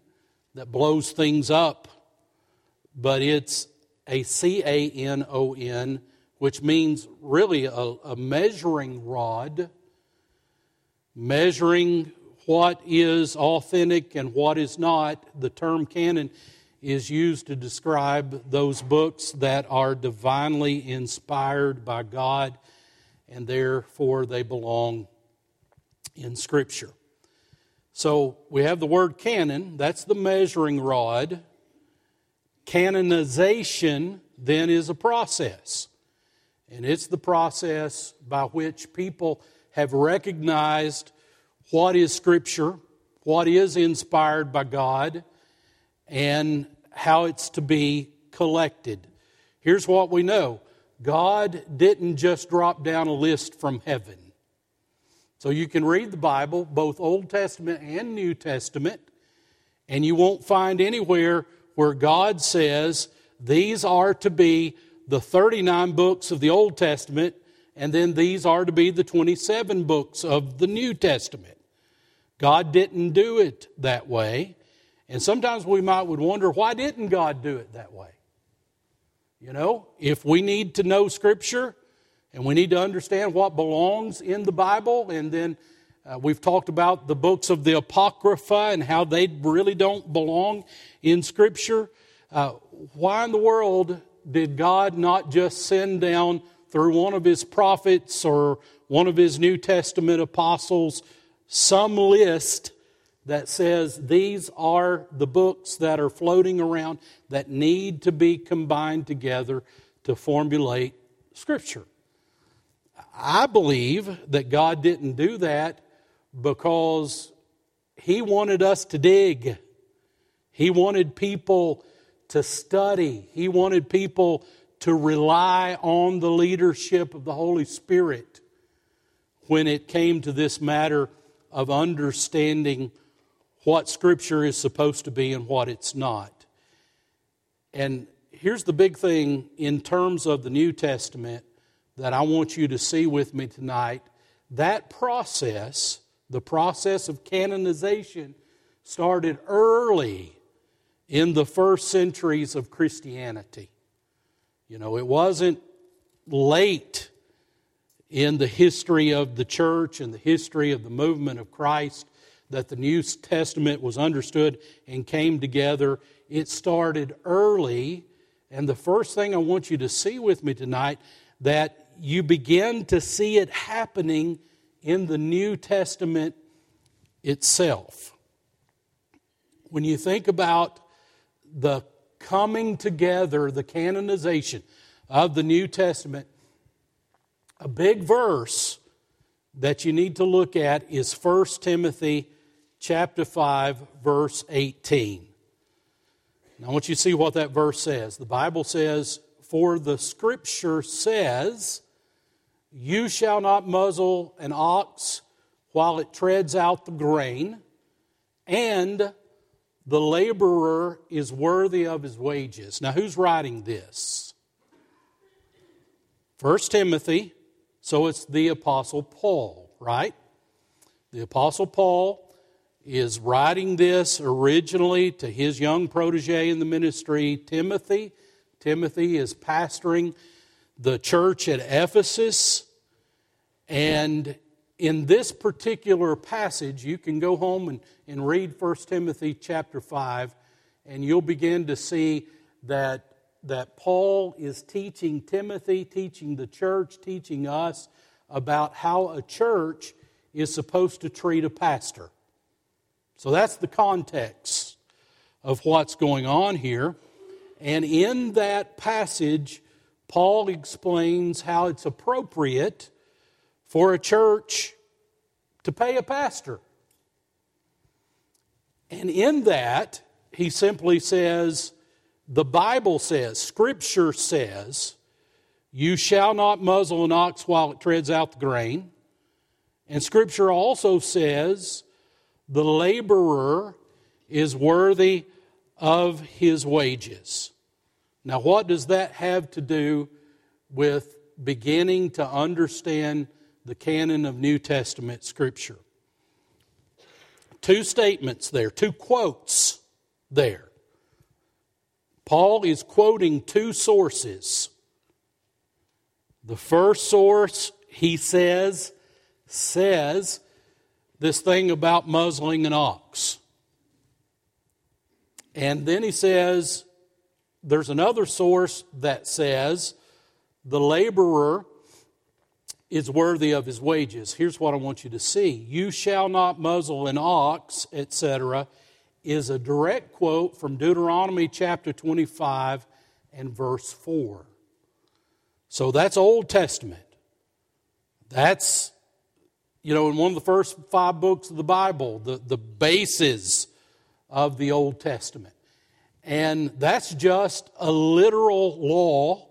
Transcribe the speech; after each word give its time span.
that 0.55 0.71
blows 0.71 1.11
things 1.11 1.51
up, 1.51 1.87
but 2.95 3.21
it's 3.21 3.67
a 4.07 4.23
C 4.23 4.63
A 4.65 4.89
N 4.89 5.27
O 5.29 5.53
N, 5.53 6.01
which 6.39 6.63
means 6.63 7.07
really 7.21 7.65
a, 7.65 7.71
a 7.71 8.15
measuring 8.15 9.05
rod, 9.05 9.69
measuring 11.13 12.11
what 12.45 12.81
is 12.85 13.35
authentic 13.35 14.15
and 14.15 14.33
what 14.33 14.57
is 14.57 14.77
not. 14.77 15.23
The 15.39 15.49
term 15.49 15.85
canon 15.85 16.29
is 16.81 17.09
used 17.09 17.47
to 17.47 17.55
describe 17.55 18.49
those 18.49 18.81
books 18.81 19.31
that 19.33 19.65
are 19.69 19.95
divinely 19.95 20.87
inspired 20.87 21.83
by 21.83 22.03
God 22.03 22.57
and 23.27 23.47
therefore 23.47 24.25
they 24.25 24.43
belong 24.43 25.07
in 26.15 26.35
Scripture. 26.35 26.91
So 27.91 28.37
we 28.49 28.63
have 28.63 28.79
the 28.79 28.85
word 28.85 29.17
canon, 29.17 29.77
that's 29.77 30.03
the 30.03 30.15
measuring 30.15 30.79
rod. 30.79 31.41
Canonization 32.65 34.21
then 34.37 34.69
is 34.69 34.89
a 34.89 34.95
process. 34.95 35.87
And 36.69 36.85
it's 36.85 37.07
the 37.07 37.17
process 37.17 38.13
by 38.27 38.43
which 38.43 38.91
people 38.93 39.41
have 39.71 39.93
recognized 39.93 41.11
what 41.71 41.95
is 41.95 42.13
Scripture, 42.13 42.75
what 43.23 43.47
is 43.47 43.77
inspired 43.77 44.51
by 44.51 44.63
God, 44.63 45.23
and 46.07 46.67
how 46.91 47.25
it's 47.25 47.49
to 47.51 47.61
be 47.61 48.09
collected. 48.31 49.07
Here's 49.59 49.87
what 49.87 50.09
we 50.09 50.23
know 50.23 50.61
God 51.01 51.63
didn't 51.77 52.17
just 52.17 52.49
drop 52.49 52.83
down 52.83 53.07
a 53.07 53.13
list 53.13 53.59
from 53.59 53.81
heaven. 53.85 54.17
So 55.37 55.49
you 55.49 55.67
can 55.67 55.83
read 55.83 56.11
the 56.11 56.17
Bible, 56.17 56.65
both 56.65 56.99
Old 56.99 57.29
Testament 57.29 57.81
and 57.83 58.15
New 58.15 58.33
Testament, 58.33 59.01
and 59.87 60.05
you 60.05 60.15
won't 60.15 60.43
find 60.43 60.81
anywhere 60.81 61.45
where 61.75 61.93
God 61.93 62.41
says 62.41 63.09
these 63.39 63.83
are 63.83 64.13
to 64.15 64.29
be 64.29 64.75
the 65.07 65.21
39 65.21 65.91
books 65.91 66.31
of 66.31 66.39
the 66.39 66.49
Old 66.49 66.77
Testament, 66.77 67.35
and 67.75 67.93
then 67.93 68.13
these 68.13 68.45
are 68.45 68.65
to 68.65 68.71
be 68.71 68.89
the 68.89 69.03
27 69.03 69.83
books 69.83 70.23
of 70.23 70.57
the 70.57 70.67
New 70.67 70.93
Testament. 70.93 71.54
God 72.37 72.71
didn't 72.71 73.11
do 73.11 73.39
it 73.39 73.67
that 73.77 74.07
way. 74.07 74.57
And 75.07 75.21
sometimes 75.21 75.65
we 75.65 75.81
might 75.81 76.03
would 76.03 76.19
wonder 76.19 76.49
why 76.49 76.73
didn't 76.73 77.07
God 77.07 77.43
do 77.43 77.57
it 77.57 77.73
that 77.73 77.93
way? 77.93 78.09
You 79.39 79.53
know, 79.53 79.87
if 79.99 80.25
we 80.25 80.41
need 80.41 80.75
to 80.75 80.83
know 80.83 81.07
Scripture, 81.07 81.75
and 82.35 82.43
we 82.43 82.53
need 82.53 82.71
to 82.71 82.79
understand 82.79 83.33
what 83.33 83.55
belongs 83.55 84.19
in 84.19 84.43
the 84.43 84.51
Bible. 84.51 85.09
And 85.09 85.31
then 85.31 85.55
uh, 86.05 86.19
we've 86.19 86.41
talked 86.41 86.67
about 86.67 87.07
the 87.07 87.15
books 87.15 87.49
of 87.49 87.63
the 87.63 87.77
Apocrypha 87.77 88.71
and 88.73 88.83
how 88.83 89.05
they 89.05 89.27
really 89.27 89.73
don't 89.73 90.11
belong 90.11 90.65
in 91.01 91.23
Scripture. 91.23 91.89
Uh, 92.29 92.49
why 92.93 93.23
in 93.23 93.31
the 93.31 93.37
world 93.37 94.01
did 94.29 94.57
God 94.57 94.97
not 94.97 95.31
just 95.31 95.65
send 95.65 96.01
down 96.01 96.41
through 96.71 97.01
one 97.01 97.13
of 97.13 97.23
his 97.23 97.45
prophets 97.45 98.25
or 98.25 98.59
one 98.87 99.07
of 99.07 99.15
his 99.15 99.39
New 99.39 99.55
Testament 99.55 100.19
apostles 100.19 101.03
some 101.47 101.97
list 101.97 102.71
that 103.25 103.47
says 103.47 104.07
these 104.07 104.49
are 104.55 105.07
the 105.11 105.27
books 105.27 105.77
that 105.77 105.99
are 105.99 106.09
floating 106.09 106.61
around 106.61 106.99
that 107.29 107.49
need 107.49 108.01
to 108.03 108.11
be 108.11 108.37
combined 108.37 109.07
together 109.07 109.63
to 110.03 110.15
formulate 110.15 110.93
Scripture? 111.33 111.85
I 113.17 113.47
believe 113.47 114.19
that 114.31 114.49
God 114.49 114.83
didn't 114.83 115.13
do 115.13 115.37
that 115.37 115.81
because 116.39 117.31
He 117.95 118.21
wanted 118.21 118.61
us 118.61 118.85
to 118.85 118.97
dig. 118.97 119.57
He 120.51 120.69
wanted 120.69 121.15
people 121.15 121.83
to 122.29 122.43
study. 122.43 123.27
He 123.31 123.47
wanted 123.47 123.89
people 123.89 124.45
to 124.81 124.93
rely 124.93 125.77
on 125.81 126.19
the 126.19 126.29
leadership 126.29 127.13
of 127.13 127.23
the 127.23 127.33
Holy 127.33 127.65
Spirit 127.65 128.41
when 129.47 129.67
it 129.67 129.87
came 129.87 130.21
to 130.21 130.31
this 130.31 130.59
matter 130.59 131.09
of 131.55 131.71
understanding 131.71 132.91
what 133.63 133.87
Scripture 133.87 134.43
is 134.43 134.57
supposed 134.57 135.05
to 135.05 135.11
be 135.11 135.31
and 135.31 135.47
what 135.47 135.69
it's 135.69 135.95
not. 135.95 136.45
And 137.73 138.07
here's 138.29 138.65
the 138.65 138.73
big 138.73 138.97
thing 138.97 139.49
in 139.57 139.79
terms 139.79 140.25
of 140.25 140.43
the 140.43 140.49
New 140.49 140.73
Testament 140.73 141.45
that 141.97 142.11
I 142.11 142.21
want 142.21 142.57
you 142.57 142.67
to 142.67 142.77
see 142.77 143.07
with 143.07 143.33
me 143.33 143.47
tonight. 143.47 144.01
That 144.51 144.89
process, 144.89 146.01
the 146.29 146.41
process 146.41 147.07
of 147.07 147.23
canonization, 147.23 148.35
started 148.83 149.39
early 149.47 150.33
in 151.07 151.33
the 151.33 151.45
first 151.45 151.87
centuries 151.87 152.55
of 152.55 152.69
Christianity. 152.69 153.69
You 154.67 154.77
know, 154.77 154.97
it 154.97 155.07
wasn't 155.07 155.61
late 156.27 157.09
in 158.15 158.37
the 158.37 158.47
history 158.47 159.13
of 159.13 159.35
the 159.35 159.43
church 159.43 159.99
and 159.99 160.13
the 160.13 160.17
history 160.17 160.71
of 160.71 160.85
the 160.85 160.89
movement 160.89 161.37
of 161.37 161.51
Christ 161.51 162.07
that 162.49 162.69
the 162.69 162.77
New 162.77 163.03
Testament 163.03 163.81
was 163.81 163.97
understood 163.97 164.57
and 164.87 165.05
came 165.05 165.41
together. 165.41 165.99
It 166.29 166.47
started 166.47 167.13
early. 167.25 168.05
And 168.49 168.69
the 168.69 168.75
first 168.75 169.15
thing 169.15 169.35
I 169.35 169.39
want 169.39 169.69
you 169.69 169.75
to 169.79 169.89
see 169.89 170.17
with 170.17 170.45
me 170.45 170.53
tonight 170.53 171.01
that 171.41 171.89
you 171.99 172.23
begin 172.23 172.85
to 172.85 173.01
see 173.01 173.37
it 173.37 173.49
happening 173.49 174.39
in 174.81 175.07
the 175.07 175.17
New 175.17 175.57
Testament 175.57 176.35
itself. 177.21 178.13
When 179.71 179.83
you 179.83 179.97
think 179.97 180.29
about 180.29 180.79
the 181.53 181.81
coming 182.19 182.77
together, 182.77 183.51
the 183.51 183.63
canonization 183.63 184.63
of 185.09 185.35
the 185.35 185.43
New 185.43 185.67
Testament, 185.67 186.27
a 187.59 187.67
big 187.67 188.03
verse 188.03 188.79
that 189.55 189.85
you 189.85 189.93
need 189.93 190.17
to 190.17 190.23
look 190.23 190.55
at 190.55 190.89
is 190.91 191.13
1 191.13 191.45
Timothy 191.61 192.29
chapter 192.79 193.25
5 193.25 193.77
verse 194.03 194.43
18. 194.49 195.27
Now 196.59 196.67
I 196.67 196.71
want 196.71 196.89
you 196.89 196.95
to 196.95 197.01
see 197.01 197.13
what 197.13 197.33
that 197.35 197.51
verse 197.51 197.81
says. 197.81 198.17
The 198.17 198.25
Bible 198.25 198.63
says, 198.63 199.19
"For 199.41 199.79
the 199.79 199.97
scripture 199.97 200.81
says, 200.81 201.81
you 202.77 203.07
shall 203.07 203.39
not 203.39 203.65
muzzle 203.65 204.35
an 204.37 204.51
ox 204.53 205.21
while 205.71 205.99
it 205.99 206.11
treads 206.11 206.57
out 206.57 206.85
the 206.85 206.91
grain, 206.91 207.61
and 208.45 209.13
the 209.85 210.01
laborer 210.01 210.99
is 211.09 211.31
worthy 211.31 211.87
of 211.87 212.03
his 212.03 212.17
wages. 212.17 212.81
Now, 212.81 212.91
who's 212.91 213.15
writing 213.15 213.63
this? 213.63 214.33
First 216.37 216.71
Timothy, 216.71 217.33
so 217.85 218.07
it's 218.07 218.25
the 218.25 218.47
Apostle 218.47 219.03
Paul, 219.03 219.69
right? 219.79 220.15
The 221.13 221.21
Apostle 221.21 221.67
Paul 221.67 222.27
is 222.83 223.19
writing 223.19 223.75
this 223.75 224.19
originally 224.19 225.11
to 225.11 225.29
his 225.29 225.59
young 225.59 225.87
protege 225.87 226.49
in 226.49 226.57
the 226.57 226.65
ministry, 226.65 227.37
Timothy. 227.37 228.11
Timothy 228.59 229.17
is 229.17 229.35
pastoring 229.35 230.15
the 230.79 230.97
church 230.97 231.47
at 231.47 231.59
Ephesus. 231.59 232.63
And 233.69 234.35
in 234.79 235.05
this 235.05 235.31
particular 235.31 236.15
passage, 236.15 236.83
you 236.83 236.97
can 236.97 237.19
go 237.19 237.37
home 237.37 237.69
and, 237.69 237.81
and 238.07 238.25
read 238.25 238.59
1 238.59 238.75
Timothy 238.87 239.35
chapter 239.35 239.79
5, 239.79 240.33
and 240.87 241.05
you'll 241.05 241.21
begin 241.21 241.67
to 241.67 241.75
see 241.75 242.25
that, 242.63 243.14
that 243.47 243.77
Paul 243.77 244.35
is 244.37 244.61
teaching 244.63 245.21
Timothy, 245.21 245.85
teaching 245.85 246.35
the 246.35 246.47
church, 246.47 246.99
teaching 247.01 247.47
us 247.47 247.87
about 248.29 248.75
how 248.75 249.09
a 249.09 249.21
church 249.21 249.93
is 250.33 250.53
supposed 250.53 251.01
to 251.01 251.09
treat 251.09 251.45
a 251.45 251.49
pastor. 251.49 252.09
So 253.15 253.31
that's 253.31 253.57
the 253.57 253.67
context 253.67 254.77
of 255.43 255.63
what's 255.63 255.95
going 255.95 256.25
on 256.25 256.55
here. 256.55 256.95
And 257.61 257.85
in 257.85 258.33
that 258.33 258.77
passage, 258.77 259.61
Paul 260.07 260.49
explains 260.49 261.41
how 261.41 261.67
it's 261.67 261.85
appropriate 261.85 262.89
for 263.67 263.93
a 263.93 263.99
church 263.99 264.73
to 265.63 265.71
pay 265.71 265.97
a 265.97 266.03
pastor. 266.03 266.59
And 268.89 269.09
in 269.09 269.45
that, 269.45 270.01
he 270.31 270.49
simply 270.49 270.99
says, 270.99 271.73
the 272.27 272.45
Bible 272.45 272.99
says, 272.99 273.39
Scripture 273.39 274.13
says, 274.13 274.95
you 275.71 275.97
shall 275.97 276.33
not 276.33 276.61
muzzle 276.61 277.03
an 277.03 277.11
ox 277.11 277.47
while 277.47 277.71
it 277.71 277.81
treads 277.81 278.09
out 278.09 278.31
the 278.31 278.39
grain. 278.39 278.91
And 279.87 280.01
Scripture 280.01 280.51
also 280.51 280.99
says, 280.99 281.83
the 282.47 282.63
laborer 282.63 283.75
is 284.29 284.55
worthy 284.55 285.25
of 285.77 286.21
his 286.21 286.65
wages. 286.65 287.51
Now, 288.23 288.39
what 288.39 288.67
does 288.67 288.87
that 288.87 289.11
have 289.13 289.51
to 289.51 289.61
do 289.61 290.09
with 290.69 291.15
beginning 291.43 292.11
to 292.11 292.27
understand 292.27 293.27
the 293.65 293.75
canon 293.75 294.25
of 294.25 294.37
New 294.37 294.57
Testament 294.57 295.23
Scripture? 295.23 295.79
Two 297.61 297.83
statements 297.83 298.49
there, 298.49 298.71
two 298.71 298.91
quotes 298.91 299.79
there. 300.31 300.64
Paul 302.25 302.63
is 302.63 302.83
quoting 302.83 303.41
two 303.41 303.71
sources. 303.71 304.69
The 306.43 306.57
first 306.57 307.09
source, 307.09 307.71
he 307.87 308.17
says, 308.17 308.91
says 309.47 310.39
this 311.19 311.41
thing 311.41 311.71
about 311.71 312.07
muzzling 312.07 312.65
an 312.65 312.73
ox. 312.73 313.37
And 315.53 315.85
then 315.85 316.03
he 316.03 316.11
says, 316.11 316.83
there's 317.63 317.89
another 317.89 318.25
source 318.25 318.83
that 318.99 319.25
says 319.25 319.95
the 320.65 320.79
laborer 320.79 321.65
is 322.89 323.09
worthy 323.09 323.51
of 323.51 323.65
his 323.65 323.81
wages. 323.81 324.33
Here's 324.33 324.59
what 324.59 324.73
I 324.73 324.77
want 324.77 325.03
you 325.03 325.09
to 325.11 325.19
see 325.19 325.49
You 325.49 325.91
shall 325.91 326.29
not 326.29 326.59
muzzle 326.59 327.07
an 327.07 327.17
ox, 327.17 327.87
etc., 327.93 328.67
is 329.25 329.49
a 329.49 329.59
direct 329.59 330.13
quote 330.13 330.55
from 330.57 330.77
Deuteronomy 330.77 331.47
chapter 331.47 331.91
25 331.91 332.85
and 333.33 333.51
verse 333.51 333.91
4. 333.91 334.45
So 335.67 335.91
that's 335.91 336.15
Old 336.15 336.47
Testament. 336.47 337.01
That's, 338.29 338.91
you 339.81 339.93
know, 339.93 340.09
in 340.09 340.15
one 340.15 340.29
of 340.29 340.35
the 340.35 340.41
first 340.41 340.77
five 340.89 341.19
books 341.19 341.49
of 341.49 341.57
the 341.57 341.63
Bible, 341.63 342.19
the, 342.19 342.37
the 342.37 342.57
basis 342.57 343.67
of 344.29 344.57
the 344.57 344.71
Old 344.71 344.99
Testament. 344.99 345.53
And 346.23 346.71
that's 346.79 347.13
just 347.13 347.69
a 347.79 347.91
literal 347.91 348.79
law 348.79 349.47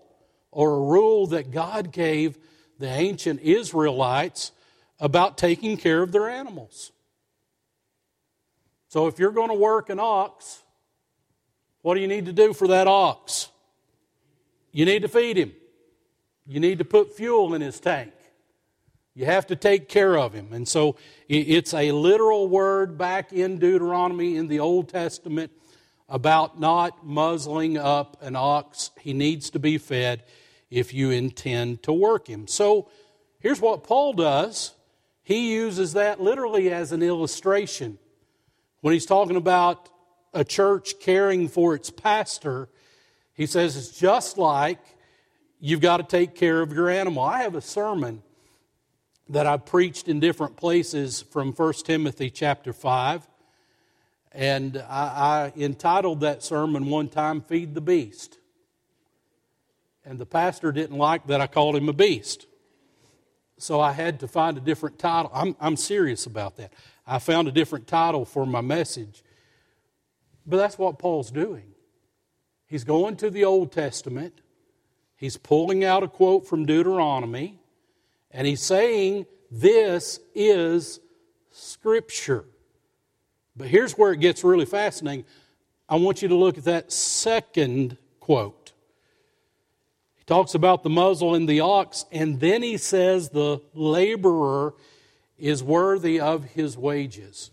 or 0.51 0.75
a 0.75 0.79
rule 0.79 1.27
that 1.27 1.51
God 1.51 1.91
gave 1.91 2.37
the 2.79 2.87
ancient 2.87 3.41
Israelites 3.41 4.51
about 4.99 5.37
taking 5.37 5.77
care 5.77 6.01
of 6.01 6.11
their 6.11 6.29
animals. 6.29 6.91
So 8.95 9.07
if 9.07 9.19
you're 9.19 9.31
going 9.31 9.49
to 9.49 9.55
work 9.55 9.89
an 9.89 9.99
ox, 9.99 10.63
what 11.81 11.95
do 11.95 11.99
you 11.99 12.07
need 12.07 12.27
to 12.27 12.31
do 12.31 12.53
for 12.53 12.69
that 12.69 12.87
ox? 12.87 13.49
You 14.71 14.85
need 14.85 15.01
to 15.01 15.09
feed 15.09 15.35
him. 15.35 15.51
You 16.47 16.61
need 16.61 16.77
to 16.77 16.85
put 16.85 17.11
fuel 17.11 17.53
in 17.53 17.59
his 17.59 17.77
tank. 17.81 18.13
You 19.13 19.25
have 19.25 19.47
to 19.47 19.57
take 19.57 19.89
care 19.89 20.17
of 20.17 20.31
him. 20.31 20.53
And 20.53 20.65
so 20.65 20.95
it's 21.27 21.73
a 21.73 21.91
literal 21.91 22.47
word 22.47 22.97
back 22.97 23.33
in 23.33 23.59
Deuteronomy 23.59 24.37
in 24.37 24.47
the 24.47 24.61
Old 24.61 24.87
Testament 24.87 25.51
about 26.07 26.57
not 26.57 27.05
muzzling 27.05 27.77
up 27.77 28.15
an 28.21 28.37
ox. 28.37 28.91
He 29.01 29.11
needs 29.11 29.49
to 29.49 29.59
be 29.59 29.77
fed 29.77 30.23
if 30.69 30.93
you 30.93 31.11
intend 31.11 31.83
to 31.83 31.91
work 31.91 32.29
him. 32.29 32.47
So 32.47 32.87
here's 33.41 33.59
what 33.59 33.83
Paul 33.83 34.13
does 34.13 34.71
he 35.21 35.51
uses 35.53 35.91
that 35.91 36.21
literally 36.21 36.71
as 36.71 36.93
an 36.93 37.03
illustration. 37.03 37.99
When 38.85 38.93
he's 38.93 39.07
talking 39.07 39.35
about 39.35 39.89
a 40.31 40.43
church 40.43 40.99
caring 40.99 41.47
for 41.47 41.73
its 41.73 41.89
pastor, 41.89 42.69
he 43.33 43.47
says 43.47 43.75
it's 43.75 43.99
just 43.99 44.37
like 44.37 44.77
you've 45.59 45.81
got 45.81 45.97
to 45.97 46.03
take 46.03 46.35
care 46.35 46.61
of 46.61 46.71
your 46.71 46.87
animal. 46.87 47.23
I 47.23 47.41
have 47.41 47.55
a 47.55 47.61
sermon 47.61 48.21
that 49.27 49.47
I've 49.47 49.65
preached 49.65 50.07
in 50.07 50.19
different 50.19 50.55
places 50.55 51.23
from 51.23 51.51
1 51.53 51.73
Timothy 51.83 52.29
chapter 52.29 52.73
5. 52.73 53.27
And 54.33 54.77
I, 54.87 55.51
I, 55.55 55.59
entitled 55.59 56.19
that 56.19 56.43
sermon 56.43 56.85
one 56.85 57.09
time, 57.09 57.41
Feed 57.41 57.73
the 57.73 57.81
Beast. 57.81 58.37
And 60.05 60.19
the 60.19 60.27
pastor 60.27 60.71
didn't 60.71 60.99
like 60.99 61.25
that 61.25 61.41
I 61.41 61.47
called 61.47 61.75
him 61.75 61.89
a 61.89 61.93
beast. 61.93 62.45
So 63.57 63.79
I 63.79 63.93
had 63.93 64.19
to 64.19 64.27
find 64.27 64.59
a 64.59 64.61
different 64.61 64.99
title. 64.99 65.31
I'm, 65.33 65.55
I'm 65.59 65.75
serious 65.75 66.27
about 66.27 66.57
that. 66.57 66.71
I 67.07 67.19
found 67.19 67.47
a 67.47 67.51
different 67.51 67.87
title 67.87 68.25
for 68.25 68.45
my 68.45 68.61
message. 68.61 69.23
But 70.45 70.57
that's 70.57 70.77
what 70.77 70.99
Paul's 70.99 71.31
doing. 71.31 71.73
He's 72.67 72.83
going 72.83 73.15
to 73.17 73.29
the 73.29 73.45
Old 73.45 73.71
Testament, 73.71 74.41
he's 75.15 75.37
pulling 75.37 75.83
out 75.83 76.03
a 76.03 76.07
quote 76.07 76.47
from 76.47 76.65
Deuteronomy, 76.65 77.59
and 78.31 78.47
he's 78.47 78.61
saying, 78.61 79.27
This 79.51 80.19
is 80.33 80.99
Scripture. 81.51 82.45
But 83.55 83.67
here's 83.67 83.93
where 83.97 84.11
it 84.11 84.19
gets 84.19 84.43
really 84.43 84.65
fascinating. 84.65 85.25
I 85.87 85.95
want 85.95 86.21
you 86.21 86.27
to 86.27 86.35
look 86.35 86.57
at 86.57 86.65
that 86.65 86.91
second 86.91 87.97
quote. 88.19 88.73
He 90.15 90.23
talks 90.25 90.55
about 90.55 90.83
the 90.83 90.89
muzzle 90.89 91.35
and 91.35 91.47
the 91.47 91.61
ox, 91.61 92.05
and 92.11 92.39
then 92.39 92.63
he 92.63 92.77
says 92.77 93.29
the 93.29 93.61
laborer 93.73 94.73
is 95.37 95.63
worthy 95.63 96.19
of 96.19 96.45
his 96.45 96.77
wages. 96.77 97.51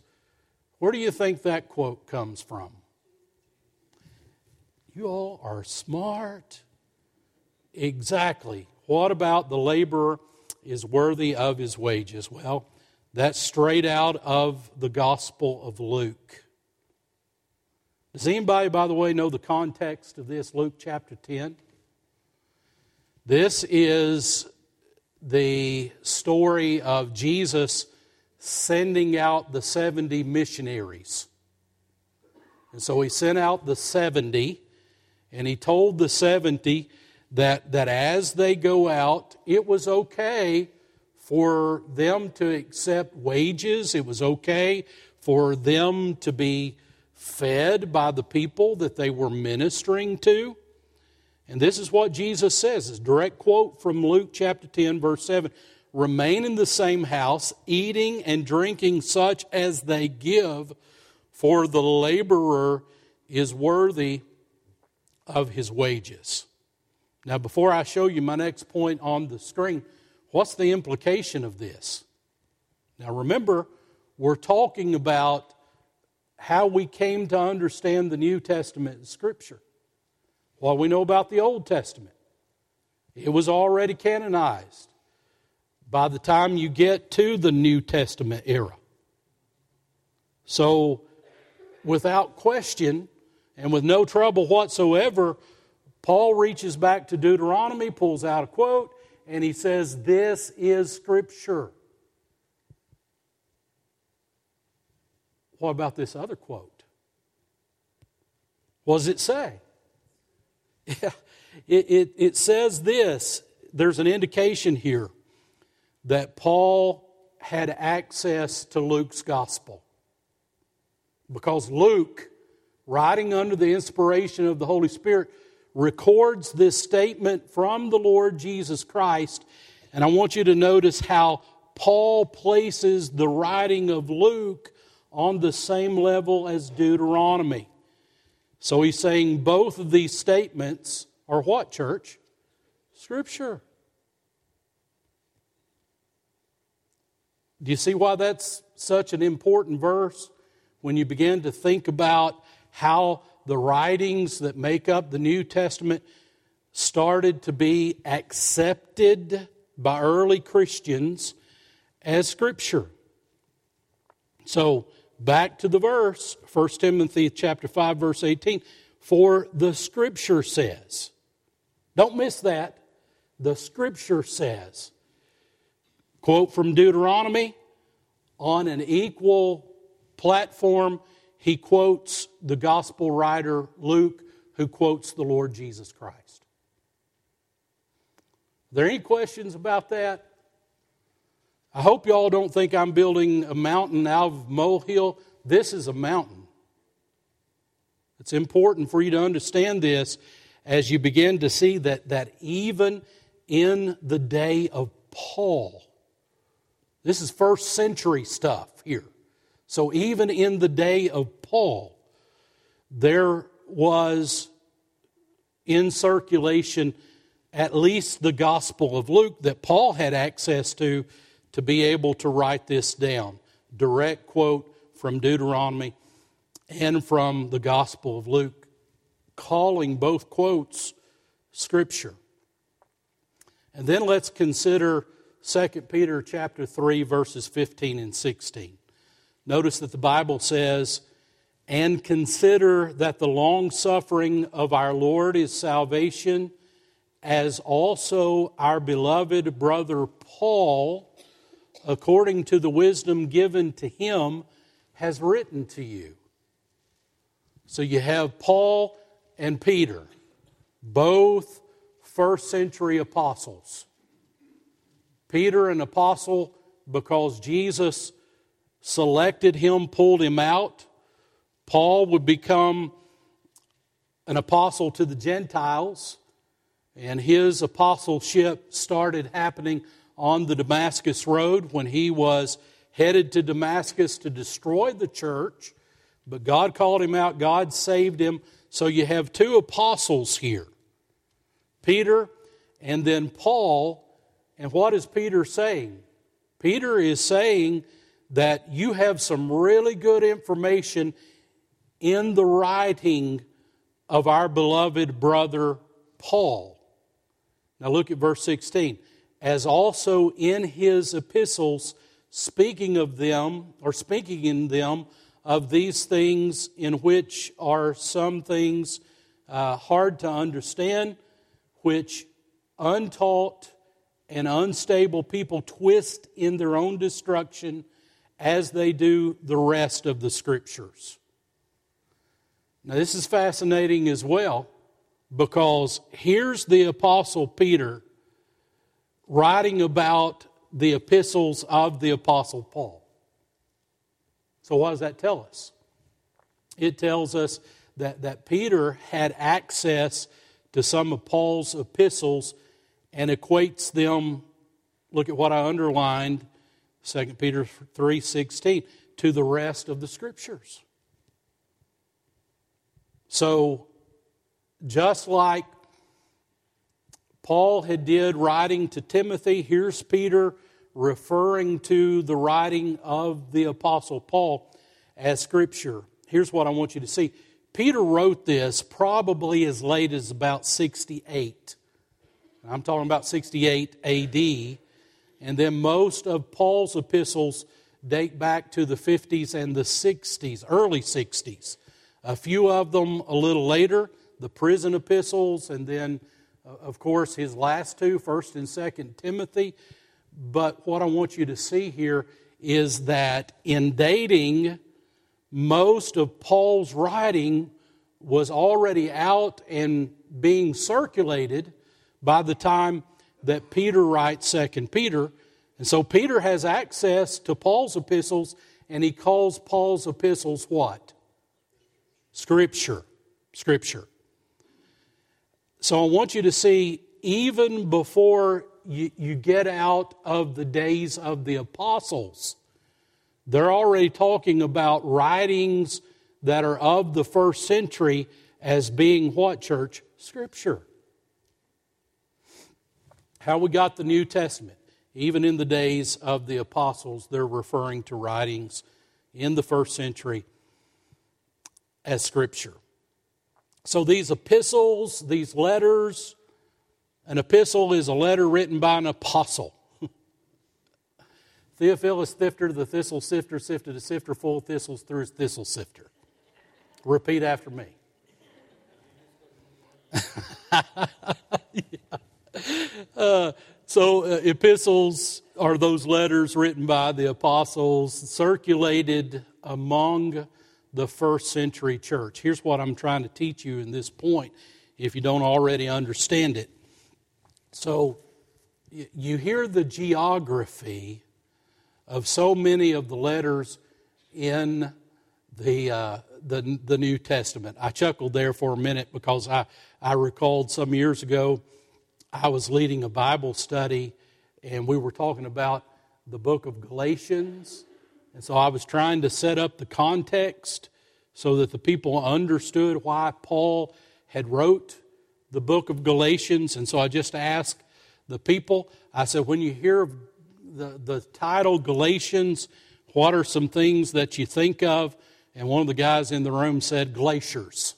Where 0.78 0.92
do 0.92 0.98
you 0.98 1.10
think 1.10 1.42
that 1.42 1.68
quote 1.68 2.06
comes 2.06 2.40
from? 2.40 2.70
You 4.94 5.06
all 5.06 5.40
are 5.42 5.64
smart. 5.64 6.62
Exactly. 7.72 8.68
What 8.86 9.10
about 9.10 9.48
the 9.48 9.56
laborer 9.56 10.18
is 10.64 10.84
worthy 10.84 11.34
of 11.34 11.58
his 11.58 11.78
wages? 11.78 12.30
Well, 12.30 12.66
that's 13.14 13.38
straight 13.38 13.84
out 13.84 14.16
of 14.16 14.70
the 14.78 14.88
Gospel 14.88 15.62
of 15.62 15.80
Luke. 15.80 16.44
Does 18.12 18.26
anybody, 18.26 18.68
by 18.68 18.86
the 18.86 18.94
way, 18.94 19.14
know 19.14 19.30
the 19.30 19.38
context 19.38 20.18
of 20.18 20.26
this, 20.26 20.54
Luke 20.54 20.74
chapter 20.78 21.16
10? 21.16 21.56
This 23.24 23.64
is 23.64 24.46
the 25.22 25.92
story 26.02 26.82
of 26.82 27.14
Jesus 27.14 27.86
sending 28.38 29.16
out 29.16 29.52
the 29.52 29.62
70 29.62 30.24
missionaries. 30.24 31.28
And 32.72 32.82
so 32.82 33.00
he 33.00 33.08
sent 33.08 33.38
out 33.38 33.64
the 33.66 33.76
70, 33.76 34.60
and 35.30 35.46
he 35.46 35.56
told 35.56 35.98
the 35.98 36.08
70 36.08 36.90
that, 37.32 37.70
that 37.72 37.88
as 37.88 38.32
they 38.32 38.56
go 38.56 38.88
out, 38.88 39.36
it 39.46 39.66
was 39.66 39.86
okay 39.86 40.68
for 41.18 41.82
them 41.94 42.30
to 42.32 42.52
accept 42.52 43.16
wages. 43.16 43.94
It 43.94 44.04
was 44.04 44.20
okay 44.20 44.84
for 45.20 45.54
them 45.54 46.16
to 46.16 46.32
be 46.32 46.76
fed 47.14 47.92
by 47.92 48.10
the 48.10 48.24
people 48.24 48.74
that 48.76 48.96
they 48.96 49.08
were 49.08 49.30
ministering 49.30 50.18
to. 50.18 50.56
And 51.48 51.60
this 51.60 51.78
is 51.78 51.92
what 51.92 52.12
Jesus 52.12 52.54
says. 52.54 52.88
It's 52.88 52.98
a 52.98 53.02
direct 53.02 53.38
quote 53.38 53.82
from 53.82 54.04
Luke 54.04 54.32
chapter 54.32 54.66
10, 54.66 55.00
verse 55.00 55.24
7. 55.26 55.50
Remain 55.92 56.44
in 56.44 56.54
the 56.54 56.66
same 56.66 57.04
house, 57.04 57.52
eating 57.66 58.22
and 58.22 58.46
drinking 58.46 59.02
such 59.02 59.44
as 59.52 59.82
they 59.82 60.08
give, 60.08 60.72
for 61.32 61.66
the 61.66 61.82
laborer 61.82 62.82
is 63.28 63.52
worthy 63.52 64.22
of 65.26 65.50
his 65.50 65.70
wages. 65.70 66.46
Now, 67.26 67.38
before 67.38 67.72
I 67.72 67.82
show 67.82 68.06
you 68.06 68.22
my 68.22 68.36
next 68.36 68.68
point 68.68 69.00
on 69.02 69.28
the 69.28 69.38
screen, 69.38 69.84
What's 70.32 70.54
the 70.54 70.72
implication 70.72 71.44
of 71.44 71.58
this? 71.58 72.04
Now 72.98 73.14
remember, 73.14 73.66
we're 74.16 74.34
talking 74.34 74.94
about 74.94 75.52
how 76.38 76.66
we 76.66 76.86
came 76.86 77.28
to 77.28 77.38
understand 77.38 78.10
the 78.10 78.16
New 78.16 78.40
Testament 78.40 79.06
Scripture. 79.06 79.60
What 80.62 80.78
we 80.78 80.86
know 80.86 81.00
about 81.00 81.28
the 81.28 81.40
Old 81.40 81.66
Testament, 81.66 82.14
it 83.16 83.30
was 83.30 83.48
already 83.48 83.94
canonized 83.94 84.94
by 85.90 86.06
the 86.06 86.20
time 86.20 86.56
you 86.56 86.68
get 86.68 87.10
to 87.10 87.36
the 87.36 87.50
New 87.50 87.80
Testament 87.80 88.44
era. 88.46 88.76
So, 90.44 91.02
without 91.82 92.36
question 92.36 93.08
and 93.56 93.72
with 93.72 93.82
no 93.82 94.04
trouble 94.04 94.46
whatsoever, 94.46 95.36
Paul 96.00 96.34
reaches 96.34 96.76
back 96.76 97.08
to 97.08 97.16
Deuteronomy, 97.16 97.90
pulls 97.90 98.24
out 98.24 98.44
a 98.44 98.46
quote, 98.46 98.92
and 99.26 99.42
he 99.42 99.52
says, 99.52 100.04
This 100.04 100.50
is 100.56 100.92
Scripture. 100.92 101.72
What 105.58 105.70
about 105.70 105.96
this 105.96 106.14
other 106.14 106.36
quote? 106.36 106.84
What 108.84 108.98
does 108.98 109.08
it 109.08 109.18
say? 109.18 109.58
It, 111.68 111.90
it, 111.90 112.12
it 112.16 112.36
says 112.36 112.82
this. 112.82 113.42
There's 113.72 113.98
an 113.98 114.06
indication 114.06 114.76
here 114.76 115.10
that 116.04 116.36
Paul 116.36 117.08
had 117.38 117.70
access 117.70 118.64
to 118.66 118.80
Luke's 118.80 119.22
gospel. 119.22 119.82
Because 121.32 121.70
Luke, 121.70 122.28
writing 122.86 123.32
under 123.32 123.56
the 123.56 123.72
inspiration 123.72 124.46
of 124.46 124.58
the 124.58 124.66
Holy 124.66 124.88
Spirit, 124.88 125.30
records 125.74 126.52
this 126.52 126.78
statement 126.78 127.50
from 127.50 127.90
the 127.90 127.98
Lord 127.98 128.38
Jesus 128.38 128.84
Christ. 128.84 129.44
And 129.92 130.04
I 130.04 130.08
want 130.08 130.36
you 130.36 130.44
to 130.44 130.54
notice 130.54 131.00
how 131.00 131.42
Paul 131.74 132.26
places 132.26 133.10
the 133.10 133.28
writing 133.28 133.90
of 133.90 134.10
Luke 134.10 134.72
on 135.10 135.40
the 135.40 135.52
same 135.52 135.96
level 135.96 136.48
as 136.48 136.70
Deuteronomy. 136.70 137.68
So 138.62 138.82
he's 138.82 138.96
saying 138.96 139.42
both 139.42 139.80
of 139.80 139.90
these 139.90 140.16
statements 140.16 141.08
are 141.28 141.42
what, 141.42 141.72
church? 141.72 142.20
Scripture. 142.94 143.60
Do 147.60 147.72
you 147.72 147.76
see 147.76 147.94
why 147.94 148.14
that's 148.14 148.62
such 148.76 149.12
an 149.14 149.20
important 149.20 149.80
verse 149.80 150.30
when 150.80 150.96
you 150.96 151.04
begin 151.04 151.42
to 151.42 151.50
think 151.50 151.88
about 151.88 152.40
how 152.70 153.22
the 153.46 153.58
writings 153.58 154.38
that 154.38 154.56
make 154.56 154.88
up 154.88 155.10
the 155.10 155.18
New 155.18 155.42
Testament 155.42 156.04
started 156.70 157.42
to 157.42 157.52
be 157.52 157.96
accepted 158.04 159.48
by 159.76 160.00
early 160.00 160.38
Christians 160.38 161.34
as 162.00 162.28
Scripture. 162.28 162.86
So, 164.44 164.86
back 165.18 165.58
to 165.58 165.68
the 165.68 165.80
verse, 165.80 166.36
1 166.52 166.68
Timothy 166.68 167.30
chapter 167.30 167.68
5 167.68 167.96
verse 167.96 168.24
18, 168.24 168.62
for 169.00 169.48
the 169.52 169.74
scripture 169.74 170.42
says. 170.42 171.10
Don't 171.96 172.16
miss 172.16 172.40
that. 172.40 172.78
The 173.38 173.56
scripture 173.56 174.22
says. 174.22 174.92
Quote 176.20 176.54
from 176.54 176.74
Deuteronomy 176.74 177.54
on 178.38 178.68
an 178.68 178.80
equal 178.80 179.72
platform 180.16 181.00
he 181.42 181.56
quotes 181.56 182.28
the 182.40 182.54
gospel 182.54 183.10
writer 183.10 183.66
Luke, 183.76 184.22
who 184.54 184.68
quotes 184.68 185.12
the 185.12 185.24
Lord 185.24 185.52
Jesus 185.52 185.90
Christ. 185.90 186.46
Are 188.70 188.76
there 188.76 188.86
any 188.86 189.00
questions 189.00 189.56
about 189.56 189.88
that? 189.88 190.24
I 191.74 191.82
hope 191.82 192.06
y'all 192.06 192.30
don't 192.30 192.54
think 192.54 192.74
I'm 192.74 192.92
building 192.92 193.42
a 193.42 193.56
mountain 193.56 194.06
out 194.06 194.26
of 194.26 194.48
molehill. 194.48 195.18
This 195.44 195.72
is 195.72 195.88
a 195.88 195.92
mountain. 195.92 196.41
It's 198.22 198.32
important 198.32 198.88
for 198.88 199.02
you 199.02 199.10
to 199.10 199.20
understand 199.20 199.82
this 199.82 200.16
as 200.64 200.92
you 200.92 201.00
begin 201.00 201.40
to 201.40 201.50
see 201.50 201.78
that, 201.78 202.08
that 202.10 202.32
even 202.38 203.02
in 203.48 203.96
the 204.00 204.20
day 204.20 204.68
of 204.68 204.90
Paul, 205.10 205.82
this 207.02 207.20
is 207.20 207.32
first 207.32 207.72
century 207.72 208.22
stuff 208.22 208.68
here. 208.84 209.02
So 209.66 209.92
even 209.92 210.30
in 210.30 210.60
the 210.60 210.68
day 210.68 211.08
of 211.08 211.42
Paul, 211.42 211.98
there 212.92 213.46
was 213.66 214.48
in 215.66 215.90
circulation 215.90 216.94
at 217.52 217.74
least 217.74 218.22
the 218.22 218.30
Gospel 218.30 218.96
of 218.96 219.10
Luke 219.10 219.42
that 219.42 219.62
Paul 219.62 219.94
had 219.94 220.14
access 220.14 220.74
to 220.74 221.04
to 221.50 221.60
be 221.60 221.82
able 221.82 222.14
to 222.14 222.28
write 222.28 222.68
this 222.68 222.94
down. 222.94 223.40
Direct 223.76 224.28
quote 224.28 224.72
from 224.94 225.18
Deuteronomy 225.18 225.96
and 226.72 227.04
from 227.04 227.50
the 227.50 227.58
Gospel 227.58 228.18
of 228.18 228.26
Luke, 228.26 228.66
calling 229.36 229.96
both 229.96 230.30
quotes 230.30 230.94
Scripture. 231.52 232.14
And 233.74 233.86
then 233.86 234.04
let's 234.04 234.30
consider 234.30 235.06
2 235.42 235.68
Peter 235.88 236.22
chapter 236.22 236.66
3 236.66 237.02
verses 237.02 237.46
15 237.46 237.98
and 237.98 238.14
16. 238.14 238.78
Notice 239.44 239.78
that 239.80 239.92
the 239.92 239.98
Bible 239.98 240.38
says, 240.38 241.00
"And 241.66 242.04
consider 242.04 242.92
that 242.94 243.18
the 243.18 243.28
long 243.28 243.70
suffering 243.70 244.46
of 244.46 244.72
our 244.72 244.92
Lord 244.92 245.36
is 245.36 245.52
salvation, 245.52 246.52
as 247.22 247.60
also 247.60 248.52
our 248.58 248.80
beloved 248.80 249.58
brother 249.58 250.06
Paul, 250.06 251.08
according 251.86 252.44
to 252.44 252.58
the 252.58 252.70
wisdom 252.70 253.26
given 253.26 253.72
to 253.74 253.88
him, 253.88 254.44
has 254.94 255.20
written 255.20 255.66
to 255.66 255.82
you." 255.82 256.16
So 257.72 257.80
you 257.80 258.00
have 258.00 258.38
Paul 258.38 258.94
and 259.38 259.58
Peter, 259.58 260.06
both 260.82 261.62
first 262.02 262.50
century 262.50 262.98
apostles. 262.98 263.86
Peter, 265.28 265.70
an 265.70 265.80
apostle 265.80 266.54
because 266.90 267.40
Jesus 267.40 268.12
selected 268.82 269.56
him, 269.56 269.88
pulled 269.88 270.20
him 270.20 270.38
out. 270.38 270.84
Paul 271.64 272.04
would 272.08 272.26
become 272.26 272.92
an 274.26 274.36
apostle 274.36 274.90
to 274.90 275.06
the 275.06 275.14
Gentiles, 275.14 276.18
and 276.94 277.22
his 277.22 277.62
apostleship 277.62 278.74
started 278.74 279.30
happening 279.32 279.80
on 280.18 280.44
the 280.44 280.56
Damascus 280.56 281.26
Road 281.26 281.72
when 281.72 281.86
he 281.86 282.10
was 282.10 282.58
headed 282.90 283.32
to 283.32 283.42
Damascus 283.42 284.18
to 284.18 284.28
destroy 284.28 284.92
the 284.92 285.08
church. 285.08 285.72
But 286.26 286.44
God 286.44 286.74
called 286.74 287.02
him 287.02 287.14
out, 287.14 287.38
God 287.38 287.74
saved 287.74 288.20
him. 288.20 288.40
So 288.70 288.86
you 288.86 289.04
have 289.04 289.32
two 289.32 289.56
apostles 289.56 290.38
here 290.38 290.68
Peter 291.82 292.30
and 292.80 293.04
then 293.04 293.28
Paul. 293.28 294.04
And 294.58 294.72
what 294.72 294.94
is 294.94 295.06
Peter 295.06 295.44
saying? 295.44 295.98
Peter 296.60 296.98
is 296.98 297.22
saying 297.22 297.84
that 298.30 298.70
you 298.70 298.92
have 298.92 299.20
some 299.20 299.50
really 299.50 299.94
good 299.94 300.22
information 300.22 301.14
in 302.00 302.34
the 302.34 302.44
writing 302.44 303.42
of 304.08 304.26
our 304.26 304.48
beloved 304.48 305.18
brother 305.18 305.78
Paul. 306.18 306.78
Now 307.80 307.90
look 307.90 308.10
at 308.10 308.18
verse 308.18 308.44
16. 308.44 308.98
As 309.40 309.66
also 309.66 310.30
in 310.36 310.64
his 310.64 311.14
epistles, 311.14 311.94
speaking 312.30 312.96
of 312.96 313.16
them, 313.16 313.74
or 313.80 313.92
speaking 313.92 314.44
in 314.44 314.68
them, 314.68 315.06
of 315.44 315.70
these 315.70 316.04
things 316.04 316.70
in 316.76 316.94
which 316.94 317.52
are 317.58 317.94
some 317.94 318.42
things 318.42 319.00
uh, 319.48 319.76
hard 319.76 320.18
to 320.20 320.30
understand, 320.30 321.16
which 321.82 322.26
untaught 322.78 323.72
and 324.28 324.48
unstable 324.48 325.22
people 325.22 325.60
twist 325.62 326.28
in 326.36 326.56
their 326.56 326.76
own 326.76 326.96
destruction 326.96 327.84
as 328.38 328.70
they 328.70 328.92
do 328.92 329.36
the 329.42 329.56
rest 329.56 330.06
of 330.06 330.20
the 330.20 330.30
scriptures. 330.30 331.18
Now, 332.84 332.94
this 332.94 333.14
is 333.14 333.26
fascinating 333.26 334.08
as 334.08 334.24
well 334.24 334.68
because 335.34 336.00
here's 336.10 336.64
the 336.64 336.84
Apostle 336.84 337.46
Peter 337.46 338.02
writing 339.28 339.82
about 339.82 340.46
the 340.72 340.94
epistles 340.94 341.64
of 341.64 342.00
the 342.00 342.10
Apostle 342.10 342.62
Paul. 342.62 343.01
So, 344.72 344.76
what 344.76 344.88
does 344.88 345.00
that 345.00 345.18
tell 345.18 345.46
us? 345.50 345.70
It 346.78 346.96
tells 346.96 347.34
us 347.34 347.60
that, 347.98 348.22
that 348.22 348.46
Peter 348.46 348.92
had 349.10 349.34
access 349.36 350.28
to 350.72 350.82
some 350.82 351.12
of 351.12 351.26
Paul's 351.26 351.74
epistles 351.74 352.54
and 353.12 353.30
equates 353.30 353.92
them, 353.92 354.42
look 355.12 355.28
at 355.28 355.36
what 355.36 355.52
I 355.52 355.66
underlined, 355.66 356.46
2 357.04 357.34
Peter 357.34 357.66
3:16, 357.94 358.84
to 359.18 359.30
the 359.30 359.44
rest 359.44 359.90
of 359.90 360.00
the 360.00 360.08
scriptures. 360.08 360.80
So 363.28 363.88
just 364.86 365.28
like 365.28 365.66
Paul 367.42 367.82
had 367.82 368.06
did 368.06 368.38
writing 368.38 368.88
to 368.88 369.02
Timothy, 369.02 369.60
here's 369.60 370.02
Peter 370.02 370.54
referring 370.94 371.80
to 371.80 372.22
the 372.22 372.36
writing 372.36 372.98
of 373.02 373.52
the 373.52 373.64
Apostle 373.64 374.20
Paul 374.20 374.74
as 375.16 375.40
Scripture. 375.40 376.02
Here's 376.26 376.52
what 376.52 376.66
I 376.66 376.70
want 376.70 376.94
you 376.94 377.00
to 377.00 377.06
see. 377.06 377.32
Peter 377.72 378.02
wrote 378.02 378.44
this 378.44 378.82
probably 378.82 379.64
as 379.64 379.82
late 379.82 380.12
as 380.12 380.30
about 380.30 380.66
68. 380.66 381.76
I'm 382.68 382.82
talking 382.82 383.06
about 383.06 383.26
68 383.26 383.96
AD. 384.04 384.78
And 385.40 385.58
then 385.58 385.80
most 385.80 386.26
of 386.26 386.52
Paul's 386.52 386.94
epistles 386.94 387.64
date 388.06 388.38
back 388.38 388.70
to 388.72 388.84
the 388.84 388.94
50s 388.94 389.54
and 389.54 389.74
the 389.74 389.82
60s, 389.82 390.64
early 390.68 391.00
60s. 391.00 391.76
A 392.24 392.36
few 392.36 392.70
of 392.70 392.92
them 392.92 393.20
a 393.20 393.34
little 393.34 393.66
later, 393.66 394.10
the 394.38 394.48
prison 394.48 394.94
epistles, 394.94 395.70
and 395.70 395.86
then, 395.86 396.20
uh, 396.66 396.74
of 396.80 396.98
course, 396.98 397.34
his 397.34 397.54
last 397.56 397.98
two, 397.98 398.18
1st 398.18 398.54
and 398.56 398.66
2nd 398.66 399.16
Timothy. 399.16 399.74
But 400.36 400.86
what 400.86 401.02
I 401.02 401.06
want 401.06 401.36
you 401.36 401.46
to 401.46 401.56
see 401.56 401.90
here 401.90 402.26
is 402.60 403.06
that 403.06 403.52
in 403.64 403.92
dating, 403.96 404.78
most 405.50 406.16
of 406.16 406.40
Paul's 406.40 406.94
writing 406.94 407.70
was 408.20 408.50
already 408.50 409.10
out 409.10 409.60
and 409.68 410.10
being 410.40 410.74
circulated 410.74 411.72
by 412.22 412.42
the 412.42 412.54
time 412.54 413.02
that 413.42 413.70
Peter 413.70 414.04
writes 414.04 414.48
Second 414.48 414.92
Peter. 414.92 415.32
And 415.78 415.86
so 415.86 416.02
Peter 416.02 416.40
has 416.40 416.64
access 416.64 417.38
to 417.40 417.54
Paul's 417.54 417.96
epistles, 417.96 418.54
and 418.88 419.02
he 419.02 419.10
calls 419.10 419.58
Paul's 419.58 420.06
epistles 420.06 420.66
what? 420.68 421.12
Scripture. 422.30 423.02
Scripture. 423.52 424.08
So 425.80 426.04
I 426.04 426.08
want 426.08 426.34
you 426.34 426.42
to 426.42 426.52
see, 426.52 427.02
even 427.22 427.90
before 427.90 428.66
you, 428.86 429.10
you 429.16 429.34
get 429.34 429.66
out 429.66 430.14
of 430.24 430.54
the 430.54 430.64
days 430.64 431.18
of 431.18 431.44
the 431.44 431.56
apostles. 431.56 432.56
They're 433.46 433.72
already 433.72 434.10
talking 434.10 434.62
about 434.62 435.04
writings 435.04 436.00
that 436.42 436.64
are 436.64 436.78
of 436.78 437.14
the 437.14 437.24
first 437.24 437.66
century 437.66 438.28
as 438.60 438.90
being 438.90 439.34
what, 439.34 439.60
church? 439.60 440.02
Scripture. 440.16 440.82
How 443.40 443.58
we 443.58 443.68
got 443.68 443.96
the 443.96 444.04
New 444.04 444.24
Testament. 444.24 444.78
Even 445.14 445.44
in 445.44 445.56
the 445.56 445.64
days 445.64 446.16
of 446.16 446.46
the 446.46 446.56
apostles, 446.56 447.28
they're 447.30 447.46
referring 447.46 448.02
to 448.04 448.16
writings 448.16 448.82
in 449.34 449.56
the 449.56 449.62
first 449.62 449.94
century 449.94 450.44
as 452.04 452.22
Scripture. 452.22 452.74
So 453.84 454.04
these 454.04 454.30
epistles, 454.30 455.20
these 455.20 455.54
letters, 455.54 456.36
an 457.26 457.38
epistle 457.38 457.92
is 457.92 458.08
a 458.08 458.14
letter 458.14 458.48
written 458.48 458.80
by 458.80 458.98
an 458.98 459.06
apostle. 459.06 459.74
Theophilus 461.76 462.34
Thifter, 462.34 462.72
the 462.72 462.86
thistle 462.86 463.20
sifter, 463.20 463.58
sifted 463.58 463.96
a 463.96 464.00
sifter 464.00 464.34
full 464.34 464.58
of 464.58 464.64
thistles 464.64 465.02
through 465.02 465.20
his 465.20 465.30
thistle 465.30 465.64
sifter. 465.64 466.10
Repeat 467.04 467.42
after 467.42 467.70
me. 467.70 467.86
yeah. 471.72 471.82
uh, 473.16 473.52
so, 473.86 474.24
uh, 474.24 474.40
epistles 474.42 475.42
are 475.58 475.76
those 475.76 476.06
letters 476.06 476.56
written 476.56 476.86
by 476.86 477.12
the 477.12 477.28
apostles, 477.28 478.14
circulated 478.14 479.44
among 479.62 480.46
the 480.94 481.08
first 481.08 481.50
century 481.50 481.98
church. 481.98 482.40
Here's 482.40 482.64
what 482.64 482.80
I'm 482.80 482.94
trying 482.94 483.22
to 483.22 483.28
teach 483.28 483.64
you 483.64 483.78
in 483.78 483.90
this 483.90 484.10
point, 484.10 484.52
if 484.98 485.14
you 485.14 485.20
don't 485.20 485.42
already 485.42 485.88
understand 485.88 486.56
it. 486.56 486.70
So, 487.72 488.18
you 488.90 489.38
hear 489.38 489.66
the 489.66 489.84
geography 489.84 491.24
of 492.06 492.28
so 492.28 492.54
many 492.54 492.92
of 492.92 493.08
the 493.08 493.16
letters 493.16 493.78
in 494.34 494.92
the, 495.56 495.90
uh, 495.90 496.18
the, 496.46 496.78
the 496.84 496.98
New 496.98 497.16
Testament. 497.16 497.78
I 497.80 497.90
chuckled 497.90 498.34
there 498.34 498.52
for 498.52 498.74
a 498.74 498.76
minute 498.76 499.08
because 499.12 499.48
I, 499.48 499.64
I 500.02 500.12
recalled 500.12 500.70
some 500.70 500.92
years 500.92 501.22
ago 501.22 501.62
I 502.32 502.48
was 502.48 502.68
leading 502.68 503.02
a 503.04 503.08
Bible 503.08 503.54
study 503.54 504.12
and 504.62 504.86
we 504.86 504.98
were 504.98 505.12
talking 505.12 505.46
about 505.46 505.84
the 506.26 506.38
book 506.38 506.66
of 506.66 506.80
Galatians. 506.80 507.84
And 508.34 508.44
so 508.44 508.54
I 508.54 508.68
was 508.68 508.84
trying 508.84 509.22
to 509.22 509.30
set 509.30 509.58
up 509.58 509.78
the 509.78 509.86
context 509.86 510.90
so 511.32 511.56
that 511.56 511.70
the 511.70 511.78
people 511.78 512.22
understood 512.22 513.04
why 513.04 513.32
Paul 513.42 513.94
had 514.26 514.48
wrote 514.48 514.96
the 515.52 515.60
book 515.60 515.90
of 515.90 516.02
Galatians. 516.02 516.74
And 516.76 516.88
so 516.88 516.98
I 516.98 517.08
just 517.08 517.34
asked 517.34 517.82
the 518.26 518.38
people, 518.38 518.90
I 519.14 519.26
said, 519.26 519.46
when 519.46 519.60
you 519.60 519.72
hear 519.72 520.08
the, 520.64 520.98
the 521.02 521.20
title 521.20 521.78
Galatians, 521.78 522.68
what 523.12 523.34
are 523.34 523.44
some 523.44 523.68
things 523.68 524.12
that 524.12 524.38
you 524.38 524.46
think 524.46 524.82
of? 524.82 525.14
And 525.54 525.68
one 525.68 525.82
of 525.82 525.86
the 525.86 525.94
guys 525.94 526.32
in 526.32 526.42
the 526.42 526.50
room 526.50 526.80
said, 526.80 527.12
glaciers. 527.12 527.94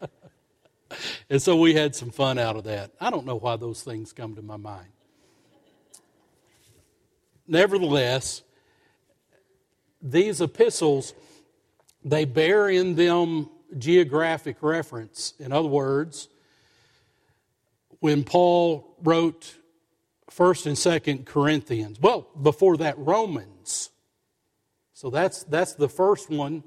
and 1.30 1.40
so 1.40 1.56
we 1.56 1.74
had 1.74 1.96
some 1.96 2.10
fun 2.10 2.38
out 2.38 2.56
of 2.56 2.64
that. 2.64 2.92
I 3.00 3.08
don't 3.08 3.24
know 3.24 3.36
why 3.36 3.56
those 3.56 3.82
things 3.82 4.12
come 4.12 4.34
to 4.36 4.42
my 4.42 4.58
mind. 4.58 4.88
Nevertheless, 7.48 8.42
these 10.02 10.42
epistles, 10.42 11.14
they 12.04 12.26
bear 12.26 12.68
in 12.68 12.96
them 12.96 13.48
geographic 13.78 14.62
reference. 14.62 15.34
In 15.38 15.52
other 15.52 15.68
words, 15.68 16.28
when 18.00 18.24
Paul 18.24 18.96
wrote 19.02 19.56
1st 20.30 20.66
and 20.66 20.76
2nd 20.76 21.26
Corinthians, 21.26 22.00
well, 22.00 22.28
before 22.40 22.76
that, 22.78 22.98
Romans. 22.98 23.90
So 24.92 25.10
that's, 25.10 25.44
that's 25.44 25.74
the 25.74 25.88
first 25.88 26.30
one 26.30 26.64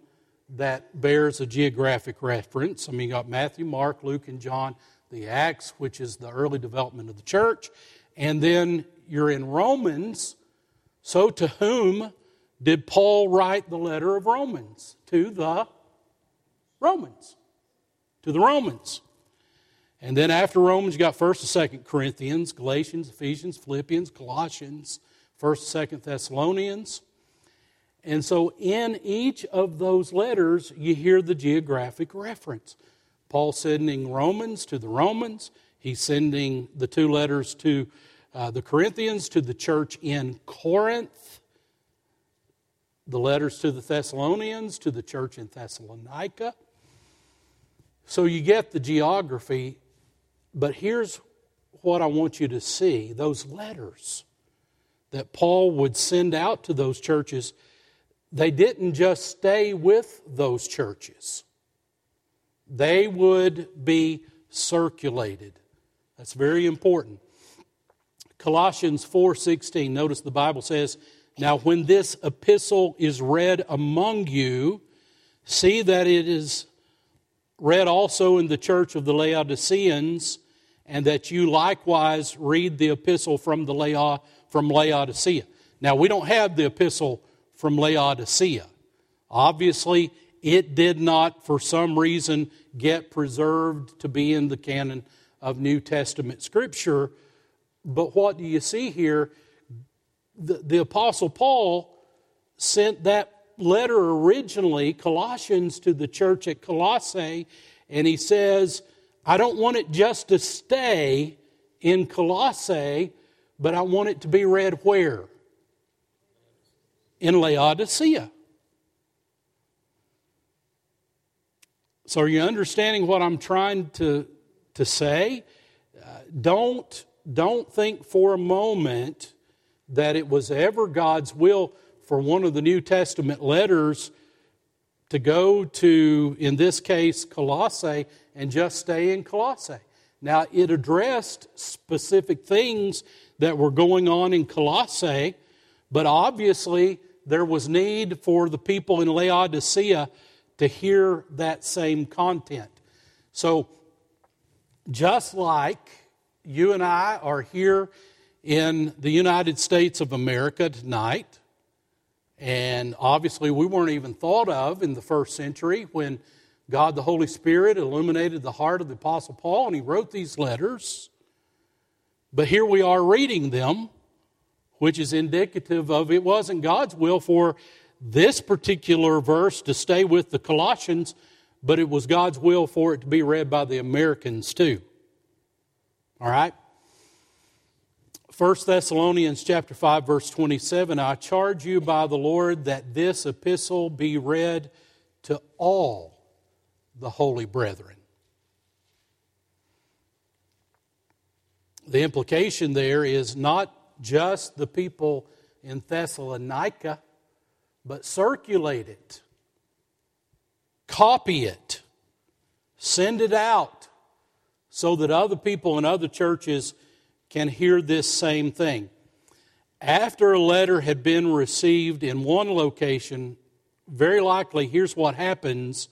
that 0.55 0.99
bears 0.99 1.39
a 1.41 1.45
geographic 1.45 2.21
reference. 2.21 2.89
I 2.89 2.91
mean, 2.91 3.09
you 3.09 3.13
got 3.13 3.29
Matthew, 3.29 3.65
Mark, 3.65 4.03
Luke, 4.03 4.27
and 4.27 4.39
John, 4.39 4.75
the 5.11 5.27
Acts, 5.27 5.73
which 5.77 6.01
is 6.01 6.17
the 6.17 6.29
early 6.29 6.59
development 6.59 7.09
of 7.09 7.15
the 7.15 7.23
church. 7.23 7.69
And 8.17 8.41
then 8.41 8.85
you're 9.07 9.29
in 9.29 9.45
Romans. 9.45 10.35
So 11.01 11.29
to 11.29 11.47
whom 11.47 12.13
did 12.61 12.87
Paul 12.87 13.29
write 13.29 13.69
the 13.69 13.77
letter 13.77 14.15
of 14.15 14.25
Romans? 14.25 14.95
To 15.07 15.29
the 15.29 15.67
Romans. 16.79 17.35
To 18.23 18.31
the 18.31 18.39
Romans. 18.39 19.01
And 20.01 20.15
then 20.15 20.31
after 20.31 20.59
Romans, 20.59 20.93
you 20.93 20.99
got 20.99 21.17
1st 21.17 21.55
and 21.55 21.71
2nd 21.71 21.85
Corinthians, 21.85 22.51
Galatians, 22.53 23.09
Ephesians, 23.09 23.57
Philippians, 23.57 24.09
Colossians, 24.11 24.99
1st 25.41 25.75
and 25.75 25.89
2nd 25.89 26.03
Thessalonians. 26.03 27.01
And 28.03 28.23
so 28.23 28.53
in 28.59 28.99
each 29.03 29.45
of 29.45 29.77
those 29.77 30.13
letters, 30.13 30.71
you 30.77 30.95
hear 30.95 31.21
the 31.21 31.35
geographic 31.35 32.13
reference. 32.13 32.77
Paul 33.27 33.51
sending 33.51 34.11
Romans 34.11 34.65
to 34.67 34.79
the 34.79 34.87
Romans. 34.87 35.51
He's 35.77 35.99
sending 35.99 36.69
the 36.75 36.87
two 36.87 37.11
letters 37.11 37.53
to 37.55 37.87
uh, 38.33 38.51
the 38.51 38.61
Corinthians, 38.61 39.27
to 39.29 39.41
the 39.41 39.53
church 39.53 39.97
in 40.01 40.39
Corinth. 40.45 41.41
The 43.05 43.19
letters 43.19 43.59
to 43.59 43.71
the 43.71 43.81
Thessalonians, 43.81 44.79
to 44.79 44.91
the 44.91 45.01
church 45.01 45.37
in 45.37 45.49
Thessalonica. 45.53 46.53
So 48.09 48.25
you 48.25 48.41
get 48.41 48.71
the 48.71 48.79
geography, 48.79 49.77
but 50.51 50.73
here's 50.73 51.21
what 51.83 52.01
I 52.01 52.07
want 52.07 52.39
you 52.39 52.47
to 52.47 52.59
see 52.59 53.13
those 53.13 53.45
letters 53.45 54.25
that 55.11 55.31
Paul 55.31 55.69
would 55.73 55.95
send 55.95 56.33
out 56.33 56.63
to 56.63 56.73
those 56.73 56.99
churches, 56.99 57.53
they 58.31 58.49
didn't 58.49 58.95
just 58.95 59.27
stay 59.27 59.75
with 59.75 60.23
those 60.25 60.67
churches, 60.67 61.43
they 62.67 63.07
would 63.07 63.85
be 63.85 64.23
circulated. 64.49 65.53
That's 66.17 66.33
very 66.33 66.65
important. 66.65 67.19
Colossians 68.39 69.05
4:16 69.05 69.93
notice 69.93 70.21
the 70.21 70.31
Bible 70.31 70.63
says, 70.63 70.97
"Now 71.37 71.59
when 71.59 71.85
this 71.85 72.17
epistle 72.23 72.95
is 72.97 73.21
read 73.21 73.63
among 73.69 74.25
you, 74.25 74.81
see 75.45 75.83
that 75.83 76.07
it 76.07 76.27
is 76.27 76.65
read 77.59 77.87
also 77.87 78.37
in 78.37 78.47
the 78.47 78.57
church 78.57 78.95
of 78.95 79.05
the 79.05 79.13
Laodiceans, 79.13 80.39
and 80.85 81.05
that 81.05 81.29
you 81.29 81.49
likewise 81.49 82.37
read 82.37 82.77
the 82.77 82.89
epistle 82.89 83.37
from 83.37 83.65
the 83.65 83.73
Lao, 83.73 84.23
from 84.49 84.69
Laodicea. 84.69 85.43
Now 85.81 85.95
we 85.95 86.07
don't 86.07 86.27
have 86.27 86.55
the 86.55 86.65
epistle 86.65 87.21
from 87.55 87.77
Laodicea. 87.77 88.65
Obviously, 89.29 90.11
it 90.41 90.73
did 90.73 90.99
not, 90.99 91.45
for 91.45 91.59
some 91.59 91.99
reason, 91.99 92.49
get 92.77 93.11
preserved 93.11 93.99
to 93.99 94.07
be 94.07 94.33
in 94.33 94.47
the 94.47 94.57
canon 94.57 95.03
of 95.41 95.59
New 95.59 95.79
Testament 95.79 96.41
Scripture. 96.41 97.11
But 97.85 98.15
what 98.15 98.37
do 98.37 98.43
you 98.43 98.59
see 98.59 98.89
here? 98.89 99.31
The, 100.37 100.61
the 100.65 100.77
Apostle 100.77 101.29
Paul 101.29 101.93
sent 102.57 103.03
that 103.03 103.38
letter 103.59 103.97
originally, 103.97 104.93
Colossians, 104.93 105.79
to 105.81 105.93
the 105.93 106.07
church 106.07 106.47
at 106.47 106.61
Colossae, 106.61 107.47
and 107.89 108.07
he 108.07 108.17
says, 108.17 108.81
I 109.25 109.37
don't 109.37 109.57
want 109.57 109.77
it 109.77 109.91
just 109.91 110.29
to 110.29 110.39
stay 110.39 111.37
in 111.81 112.07
Colossae, 112.07 113.11
but 113.59 113.75
I 113.75 113.81
want 113.81 114.09
it 114.09 114.21
to 114.21 114.27
be 114.27 114.45
read 114.45 114.79
where? 114.83 115.25
In 117.19 117.39
Laodicea. 117.39 118.31
So, 122.05 122.21
are 122.21 122.27
you 122.27 122.41
understanding 122.41 123.05
what 123.05 123.21
I'm 123.21 123.37
trying 123.37 123.91
to, 123.91 124.25
to 124.73 124.85
say? 124.85 125.43
Uh, 125.95 126.07
don't, 126.41 127.05
don't 127.31 127.71
think 127.71 128.03
for 128.03 128.33
a 128.33 128.37
moment 128.37 129.33
that 129.89 130.15
it 130.15 130.27
was 130.27 130.49
ever 130.49 130.87
God's 130.87 131.35
will 131.35 131.73
for 132.09 132.19
one 132.19 132.43
of 132.43 132.55
the 132.55 132.61
New 132.63 132.81
Testament 132.81 133.39
letters 133.39 134.09
to 135.09 135.19
go 135.19 135.63
to, 135.63 136.35
in 136.39 136.55
this 136.55 136.79
case, 136.79 137.23
Colossae, 137.23 138.07
and 138.33 138.49
just 138.49 138.79
stay 138.79 139.13
in 139.13 139.23
Colossae. 139.23 139.77
Now, 140.19 140.47
it 140.51 140.71
addressed 140.71 141.47
specific 141.53 142.47
things 142.47 143.03
that 143.37 143.59
were 143.59 143.69
going 143.69 144.09
on 144.09 144.33
in 144.33 144.47
Colossae, 144.47 145.35
but 145.91 146.07
obviously 146.07 146.97
there 147.27 147.45
was 147.45 147.69
need 147.69 148.21
for 148.21 148.49
the 148.49 148.57
people 148.57 149.01
in 149.01 149.07
Laodicea 149.07 150.09
to 150.57 150.65
hear 150.65 151.25
that 151.35 151.63
same 151.63 152.07
content. 152.07 152.71
So, 153.33 153.69
just 154.89 155.35
like 155.35 155.91
you 156.43 156.73
and 156.73 156.81
I 156.81 157.19
are 157.21 157.43
here 157.43 157.91
in 158.43 158.95
the 158.97 159.11
United 159.11 159.59
States 159.59 160.01
of 160.01 160.11
America 160.11 160.71
tonight, 160.71 161.37
and 162.39 162.95
obviously, 162.97 163.51
we 163.51 163.65
weren't 163.65 163.91
even 163.91 164.13
thought 164.13 164.47
of 164.47 164.81
in 164.81 164.93
the 164.93 165.01
first 165.01 165.35
century 165.35 165.87
when 165.91 166.19
God 166.69 166.95
the 166.95 167.01
Holy 167.01 167.27
Spirit 167.27 167.77
illuminated 167.77 168.43
the 168.43 168.51
heart 168.51 168.81
of 168.81 168.87
the 168.87 168.93
Apostle 168.93 169.33
Paul 169.33 169.67
and 169.67 169.75
he 169.75 169.81
wrote 169.81 170.11
these 170.11 170.37
letters. 170.37 171.09
But 172.31 172.47
here 172.47 172.65
we 172.65 172.81
are 172.81 173.03
reading 173.03 173.49
them, 173.49 173.89
which 174.77 174.99
is 174.99 175.11
indicative 175.11 175.89
of 175.89 176.11
it 176.11 176.23
wasn't 176.23 176.61
God's 176.61 176.95
will 176.95 177.19
for 177.19 177.55
this 177.99 178.39
particular 178.39 179.19
verse 179.19 179.61
to 179.63 179.73
stay 179.73 180.03
with 180.03 180.29
the 180.29 180.39
Colossians, 180.39 181.15
but 181.63 181.79
it 181.79 181.89
was 181.89 182.05
God's 182.07 182.39
will 182.39 182.67
for 182.67 182.93
it 182.93 183.01
to 183.01 183.07
be 183.07 183.23
read 183.23 183.49
by 183.49 183.65
the 183.65 183.79
Americans 183.79 184.53
too. 184.53 184.81
All 186.21 186.29
right? 186.29 186.53
1 188.39 188.55
Thessalonians 188.65 189.43
chapter 189.43 189.73
5 189.73 190.07
verse 190.07 190.29
27 190.29 190.97
I 190.97 191.15
charge 191.15 191.65
you 191.65 191.81
by 191.81 192.07
the 192.07 192.17
Lord 192.17 192.63
that 192.63 192.93
this 192.93 193.25
epistle 193.25 193.89
be 193.89 194.17
read 194.17 194.71
to 195.23 195.41
all 195.57 196.17
the 196.97 197.09
holy 197.09 197.43
brethren. 197.43 197.97
The 201.85 202.01
implication 202.01 202.71
there 202.71 203.03
is 203.03 203.35
not 203.35 203.75
just 203.99 204.55
the 204.55 204.67
people 204.67 205.27
in 205.61 205.83
Thessalonica, 205.85 207.01
but 207.83 208.05
circulate 208.05 208.87
it, 208.87 209.21
copy 210.87 211.43
it, 211.43 211.81
send 212.77 213.19
it 213.19 213.33
out 213.33 213.89
so 214.69 214.95
that 214.95 215.11
other 215.11 215.35
people 215.35 215.77
in 215.77 215.83
other 215.83 216.07
churches 216.07 216.73
can 217.29 217.47
hear 217.47 217.81
this 217.81 218.11
same 218.11 218.51
thing. 218.51 218.89
After 219.81 220.33
a 220.33 220.39
letter 220.39 220.81
had 220.81 221.03
been 221.03 221.31
received 221.31 222.03
in 222.03 222.23
one 222.23 222.49
location, 222.49 223.37
very 223.87 224.19
likely, 224.19 224.67
here's 224.67 224.95
what 224.95 225.15
happens 225.15 225.89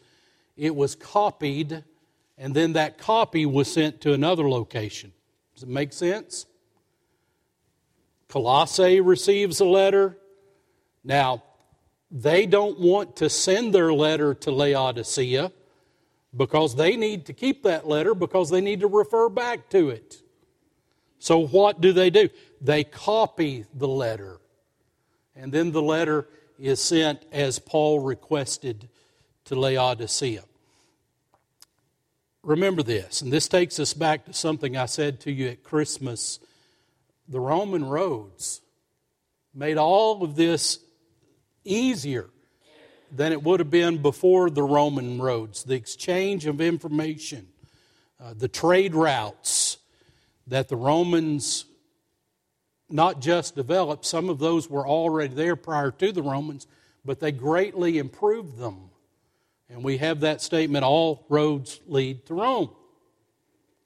it 0.56 0.76
was 0.76 0.96
copied, 0.96 1.84
and 2.38 2.54
then 2.54 2.74
that 2.74 2.98
copy 2.98 3.46
was 3.46 3.72
sent 3.72 4.02
to 4.02 4.14
another 4.14 4.50
location. 4.50 5.14
Does 5.54 5.64
it 5.64 5.70
make 5.70 5.94
sense? 5.94 6.48
Colossae 8.28 9.00
receives 9.00 9.60
a 9.60 9.66
letter. 9.66 10.18
Now, 11.04 11.44
they 12.10 12.46
don't 12.46 12.80
want 12.80 13.18
to 13.18 13.30
send 13.30 13.74
their 13.74 13.94
letter 13.94 14.34
to 14.34 14.52
Laodicea 14.52 15.52
because 16.36 16.76
they 16.76 16.96
need 16.96 17.26
to 17.28 17.34
keep 17.34 17.64
that 17.64 17.88
letter 17.88 18.14
because 18.14 18.50
they 18.50 18.62
need 18.62 18.82
to 18.82 18.88
refer 18.88 19.30
back 19.30 19.70
to 19.70 19.90
it. 19.90 20.22
So, 21.20 21.40
what 21.40 21.82
do 21.82 21.94
they 21.94 22.10
do? 22.10 22.30
They 22.62 22.84
copy 22.84 23.66
the 23.74 23.88
letter. 23.88 24.40
And 25.36 25.52
then 25.52 25.72
the 25.72 25.82
letter 25.82 26.28
is 26.60 26.82
sent 26.82 27.24
as 27.32 27.60
Paul 27.60 28.00
requested 28.00 28.90
to 29.46 29.56
Laodicea. 29.56 30.44
Remember 32.44 32.82
this, 32.82 33.22
and 33.22 33.32
this 33.32 33.48
takes 33.48 33.80
us 33.80 33.94
back 33.94 34.26
to 34.26 34.34
something 34.34 34.78
I 34.78 34.86
said 34.86 35.20
to 35.22 35.32
you 35.32 35.50
at 35.50 35.64
Christmas. 35.64 36.40
The 37.28 37.40
Roman 37.40 37.84
roads 37.84 38.62
made 39.54 39.78
all 39.78 40.24
of 40.24 40.36
this 40.36 40.80
easier 41.66 42.30
than 43.12 43.32
it 43.34 43.44
would 43.44 43.60
have 43.60 43.70
been 43.70 44.02
before 44.02 44.50
the 44.50 44.64
Roman 44.64 45.20
roads. 45.20 45.64
The 45.64 45.76
exchange 45.76 46.46
of 46.46 46.62
information, 46.62 47.48
uh, 48.18 48.34
the 48.34 48.48
trade 48.48 48.96
routes 48.96 49.67
that 50.48 50.70
the 50.70 50.76
Romans 50.76 51.66
not 52.90 53.22
just 53.22 53.56
developed, 53.56 54.06
some 54.06 54.30
of 54.30 54.40
those 54.40 54.70
were 54.70 54.88
already 54.88 55.34
there 55.34 55.56
prior 55.56 55.92
to 55.92 56.12
the 56.12 56.22
Romans, 56.22 56.68
but 57.04 57.20
they 57.20 57.32
greatly 57.32 57.98
improved 57.98 58.58
them. 58.58 58.90
And 59.70 59.84
we 59.84 59.98
have 59.98 60.22
that 60.22 60.42
statement 60.42 60.86
all 60.86 61.26
roads 61.30 61.82
lead 61.88 62.26
to 62.28 62.34
Rome. 62.34 62.70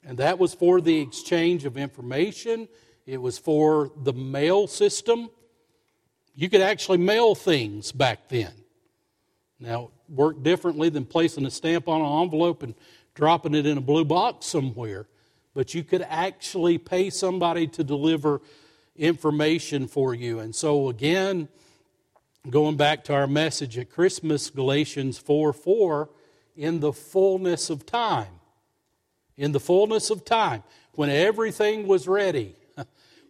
And 0.06 0.18
that 0.18 0.40
was 0.40 0.54
for 0.54 0.82
the 0.82 1.00
exchange 1.00 1.66
of 1.66 1.78
information, 1.78 2.68
it 3.06 3.18
was 3.18 3.38
for 3.38 3.92
the 4.04 4.14
mail 4.14 4.68
system. 4.68 5.30
You 6.36 6.50
could 6.50 6.62
actually 6.62 7.00
mail 7.00 7.36
things 7.36 7.92
back 7.92 8.30
then. 8.30 8.52
Now, 9.60 9.90
worked 10.08 10.44
differently 10.44 10.90
than 10.90 11.06
placing 11.06 11.46
a 11.46 11.52
stamp 11.52 11.88
on 11.88 12.02
an 12.02 12.24
envelope 12.24 12.64
and 12.64 12.74
dropping 13.14 13.54
it 13.54 13.66
in 13.66 13.78
a 13.78 13.82
blue 13.82 14.06
box 14.06 14.46
somewhere. 14.46 15.08
But 15.54 15.74
you 15.74 15.84
could 15.84 16.06
actually 16.08 16.78
pay 16.78 17.10
somebody 17.10 17.68
to 17.68 17.84
deliver 17.84 18.42
information 18.96 19.88
for 19.88 20.14
you. 20.14 20.40
And 20.40 20.56
so, 20.56 20.90
again, 20.90 21.50
going 22.50 22.78
back 22.78 23.04
to 23.06 23.14
our 23.14 23.28
message 23.28 23.78
at 23.78 23.90
Christmas, 23.90 24.50
Galatians 24.50 25.18
4 25.18 25.54
4, 25.54 26.10
in 26.56 26.80
the 26.80 26.94
fullness 26.94 27.70
of 27.70 27.86
time. 27.86 28.40
In 29.38 29.52
the 29.52 29.60
fullness 29.60 30.10
of 30.10 30.24
time, 30.26 30.64
when 30.94 31.10
everything 31.10 31.88
was 31.88 32.08
ready, 32.08 32.56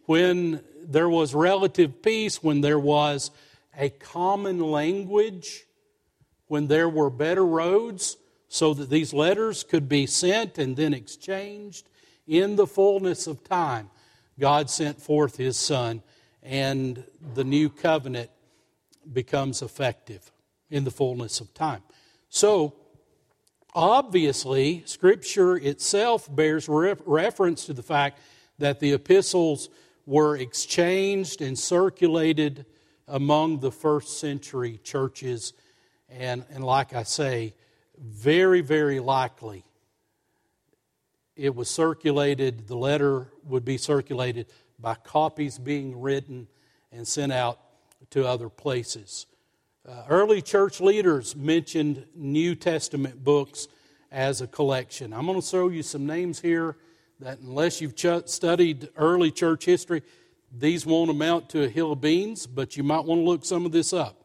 when 0.06 0.62
there 0.82 1.08
was 1.08 1.34
relative 1.34 2.02
peace, 2.02 2.42
when 2.42 2.60
there 2.60 2.78
was 2.78 3.30
a 3.78 3.88
common 3.88 4.58
language, 4.58 5.64
when 6.48 6.66
there 6.66 6.88
were 6.88 7.08
better 7.08 7.46
roads 7.46 8.16
so 8.48 8.74
that 8.74 8.90
these 8.90 9.14
letters 9.14 9.64
could 9.64 9.88
be 9.88 10.06
sent 10.06 10.58
and 10.58 10.76
then 10.76 10.92
exchanged 10.92 11.88
in 12.32 12.56
the 12.56 12.66
fullness 12.66 13.26
of 13.26 13.44
time. 13.44 13.90
God 14.40 14.70
sent 14.70 15.00
forth 15.00 15.36
His 15.36 15.58
Son, 15.58 16.02
and 16.42 17.04
the 17.34 17.44
new 17.44 17.68
covenant 17.68 18.30
becomes 19.12 19.60
effective 19.60 20.32
in 20.70 20.84
the 20.84 20.90
fullness 20.90 21.40
of 21.40 21.52
time. 21.52 21.82
So, 22.30 22.74
obviously, 23.74 24.82
Scripture 24.86 25.58
itself 25.58 26.34
bears 26.34 26.68
re- 26.68 26.94
reference 27.04 27.66
to 27.66 27.74
the 27.74 27.82
fact 27.82 28.18
that 28.58 28.80
the 28.80 28.92
epistles 28.92 29.68
were 30.06 30.36
exchanged 30.38 31.42
and 31.42 31.58
circulated 31.58 32.64
among 33.06 33.60
the 33.60 33.70
first 33.70 34.18
century 34.18 34.80
churches 34.82 35.52
and, 36.08 36.44
and 36.50 36.64
like 36.64 36.94
I 36.94 37.02
say, 37.02 37.54
very, 37.98 38.60
very 38.60 39.00
likely 39.00 39.64
it 41.36 41.54
was 41.54 41.68
circulated, 41.70 42.68
the 42.68 42.76
letter 42.76 43.28
would 43.44 43.64
be 43.64 43.78
circulated 43.78 44.46
by 44.78 44.94
copies 44.94 45.58
being 45.58 46.00
written 46.00 46.48
and 46.90 47.06
sent 47.06 47.32
out 47.32 47.58
to 48.10 48.26
other 48.26 48.48
places. 48.48 49.26
Uh, 49.88 50.04
early 50.08 50.42
church 50.42 50.80
leaders 50.80 51.34
mentioned 51.34 52.06
New 52.14 52.54
Testament 52.54 53.24
books 53.24 53.68
as 54.10 54.40
a 54.40 54.46
collection. 54.46 55.12
I'm 55.12 55.26
going 55.26 55.40
to 55.40 55.46
throw 55.46 55.68
you 55.68 55.82
some 55.82 56.06
names 56.06 56.40
here 56.40 56.76
that, 57.20 57.38
unless 57.40 57.80
you've 57.80 57.96
ch- 57.96 58.28
studied 58.28 58.90
early 58.96 59.30
church 59.30 59.64
history, 59.64 60.02
these 60.56 60.84
won't 60.84 61.10
amount 61.10 61.48
to 61.50 61.64
a 61.64 61.68
hill 61.68 61.92
of 61.92 62.00
beans, 62.00 62.46
but 62.46 62.76
you 62.76 62.82
might 62.82 63.04
want 63.04 63.20
to 63.20 63.24
look 63.24 63.44
some 63.44 63.64
of 63.64 63.72
this 63.72 63.92
up. 63.92 64.22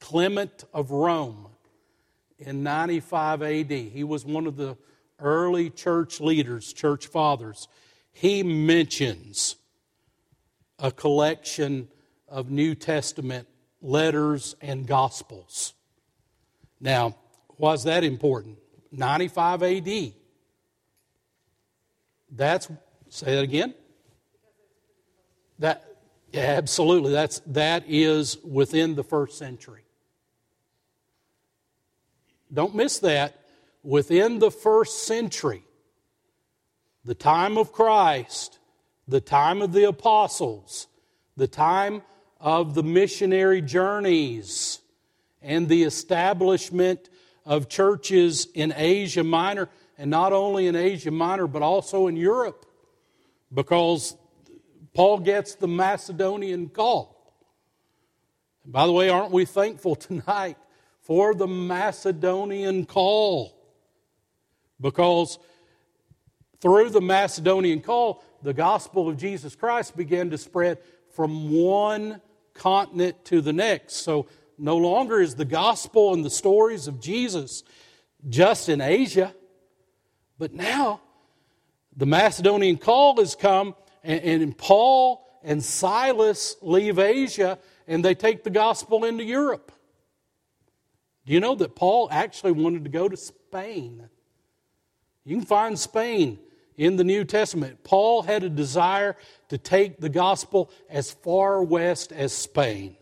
Clement 0.00 0.64
of 0.74 0.90
Rome 0.90 1.46
in 2.38 2.62
95 2.62 3.42
AD. 3.42 3.70
He 3.70 4.02
was 4.02 4.24
one 4.24 4.46
of 4.46 4.56
the 4.56 4.76
early 5.22 5.70
church 5.70 6.20
leaders, 6.20 6.72
church 6.72 7.06
fathers. 7.06 7.68
He 8.12 8.42
mentions 8.42 9.56
a 10.78 10.90
collection 10.90 11.88
of 12.28 12.50
New 12.50 12.74
Testament 12.74 13.48
letters 13.82 14.56
and 14.60 14.86
gospels. 14.86 15.74
Now, 16.80 17.16
why 17.56 17.74
is 17.74 17.84
that 17.84 18.04
important? 18.04 18.58
95 18.92 19.62
AD. 19.62 20.12
That's, 22.30 22.68
say 23.08 23.34
that 23.34 23.42
again? 23.42 23.74
That, 25.58 25.84
yeah, 26.32 26.42
absolutely. 26.42 27.12
That's, 27.12 27.40
that 27.46 27.84
is 27.86 28.38
within 28.38 28.94
the 28.94 29.04
first 29.04 29.36
century. 29.38 29.82
Don't 32.52 32.74
miss 32.74 32.98
that. 33.00 33.39
Within 33.82 34.38
the 34.38 34.50
first 34.50 35.04
century, 35.04 35.62
the 37.04 37.14
time 37.14 37.56
of 37.56 37.72
Christ, 37.72 38.58
the 39.08 39.20
time 39.20 39.62
of 39.62 39.72
the 39.72 39.88
apostles, 39.88 40.86
the 41.36 41.48
time 41.48 42.02
of 42.38 42.74
the 42.74 42.82
missionary 42.82 43.62
journeys, 43.62 44.80
and 45.42 45.68
the 45.68 45.82
establishment 45.84 47.08
of 47.46 47.68
churches 47.68 48.46
in 48.54 48.72
Asia 48.76 49.24
Minor, 49.24 49.68
and 49.96 50.10
not 50.10 50.32
only 50.32 50.66
in 50.66 50.76
Asia 50.76 51.10
Minor, 51.10 51.46
but 51.46 51.62
also 51.62 52.06
in 52.06 52.16
Europe, 52.16 52.66
because 53.52 54.16
Paul 54.94 55.18
gets 55.18 55.54
the 55.54 55.68
Macedonian 55.68 56.68
call. 56.68 57.16
by 58.64 58.86
the 58.86 58.92
way, 58.92 59.08
aren't 59.08 59.32
we 59.32 59.44
thankful 59.44 59.94
tonight 60.08 60.56
for 61.00 61.34
the 61.34 61.46
Macedonian 61.46 62.86
call. 62.86 63.59
Because 64.80 65.38
through 66.60 66.90
the 66.90 67.00
Macedonian 67.00 67.80
call, 67.80 68.24
the 68.42 68.54
gospel 68.54 69.08
of 69.08 69.16
Jesus 69.16 69.54
Christ 69.54 69.96
began 69.96 70.30
to 70.30 70.38
spread 70.38 70.78
from 71.12 71.50
one 71.52 72.20
continent 72.54 73.24
to 73.26 73.40
the 73.40 73.52
next. 73.52 73.96
So 73.96 74.26
no 74.58 74.76
longer 74.76 75.20
is 75.20 75.34
the 75.34 75.44
gospel 75.44 76.14
and 76.14 76.24
the 76.24 76.30
stories 76.30 76.86
of 76.86 77.00
Jesus 77.00 77.62
just 78.28 78.68
in 78.68 78.80
Asia, 78.80 79.34
but 80.38 80.52
now 80.52 81.00
the 81.96 82.06
Macedonian 82.06 82.76
call 82.76 83.16
has 83.16 83.34
come, 83.34 83.74
and, 84.04 84.42
and 84.42 84.56
Paul 84.56 85.26
and 85.42 85.62
Silas 85.62 86.56
leave 86.60 86.98
Asia 86.98 87.58
and 87.86 88.04
they 88.04 88.14
take 88.14 88.44
the 88.44 88.50
gospel 88.50 89.04
into 89.04 89.24
Europe. 89.24 89.72
Do 91.26 91.32
you 91.32 91.40
know 91.40 91.54
that 91.56 91.74
Paul 91.74 92.08
actually 92.10 92.52
wanted 92.52 92.84
to 92.84 92.90
go 92.90 93.08
to 93.08 93.16
Spain? 93.16 94.08
You 95.24 95.36
can 95.36 95.44
find 95.44 95.78
Spain 95.78 96.38
in 96.76 96.96
the 96.96 97.04
New 97.04 97.24
Testament. 97.24 97.84
Paul 97.84 98.22
had 98.22 98.42
a 98.42 98.48
desire 98.48 99.16
to 99.48 99.58
take 99.58 100.00
the 100.00 100.08
gospel 100.08 100.70
as 100.88 101.10
far 101.10 101.62
west 101.62 102.12
as 102.12 102.32
Spain 102.32 102.96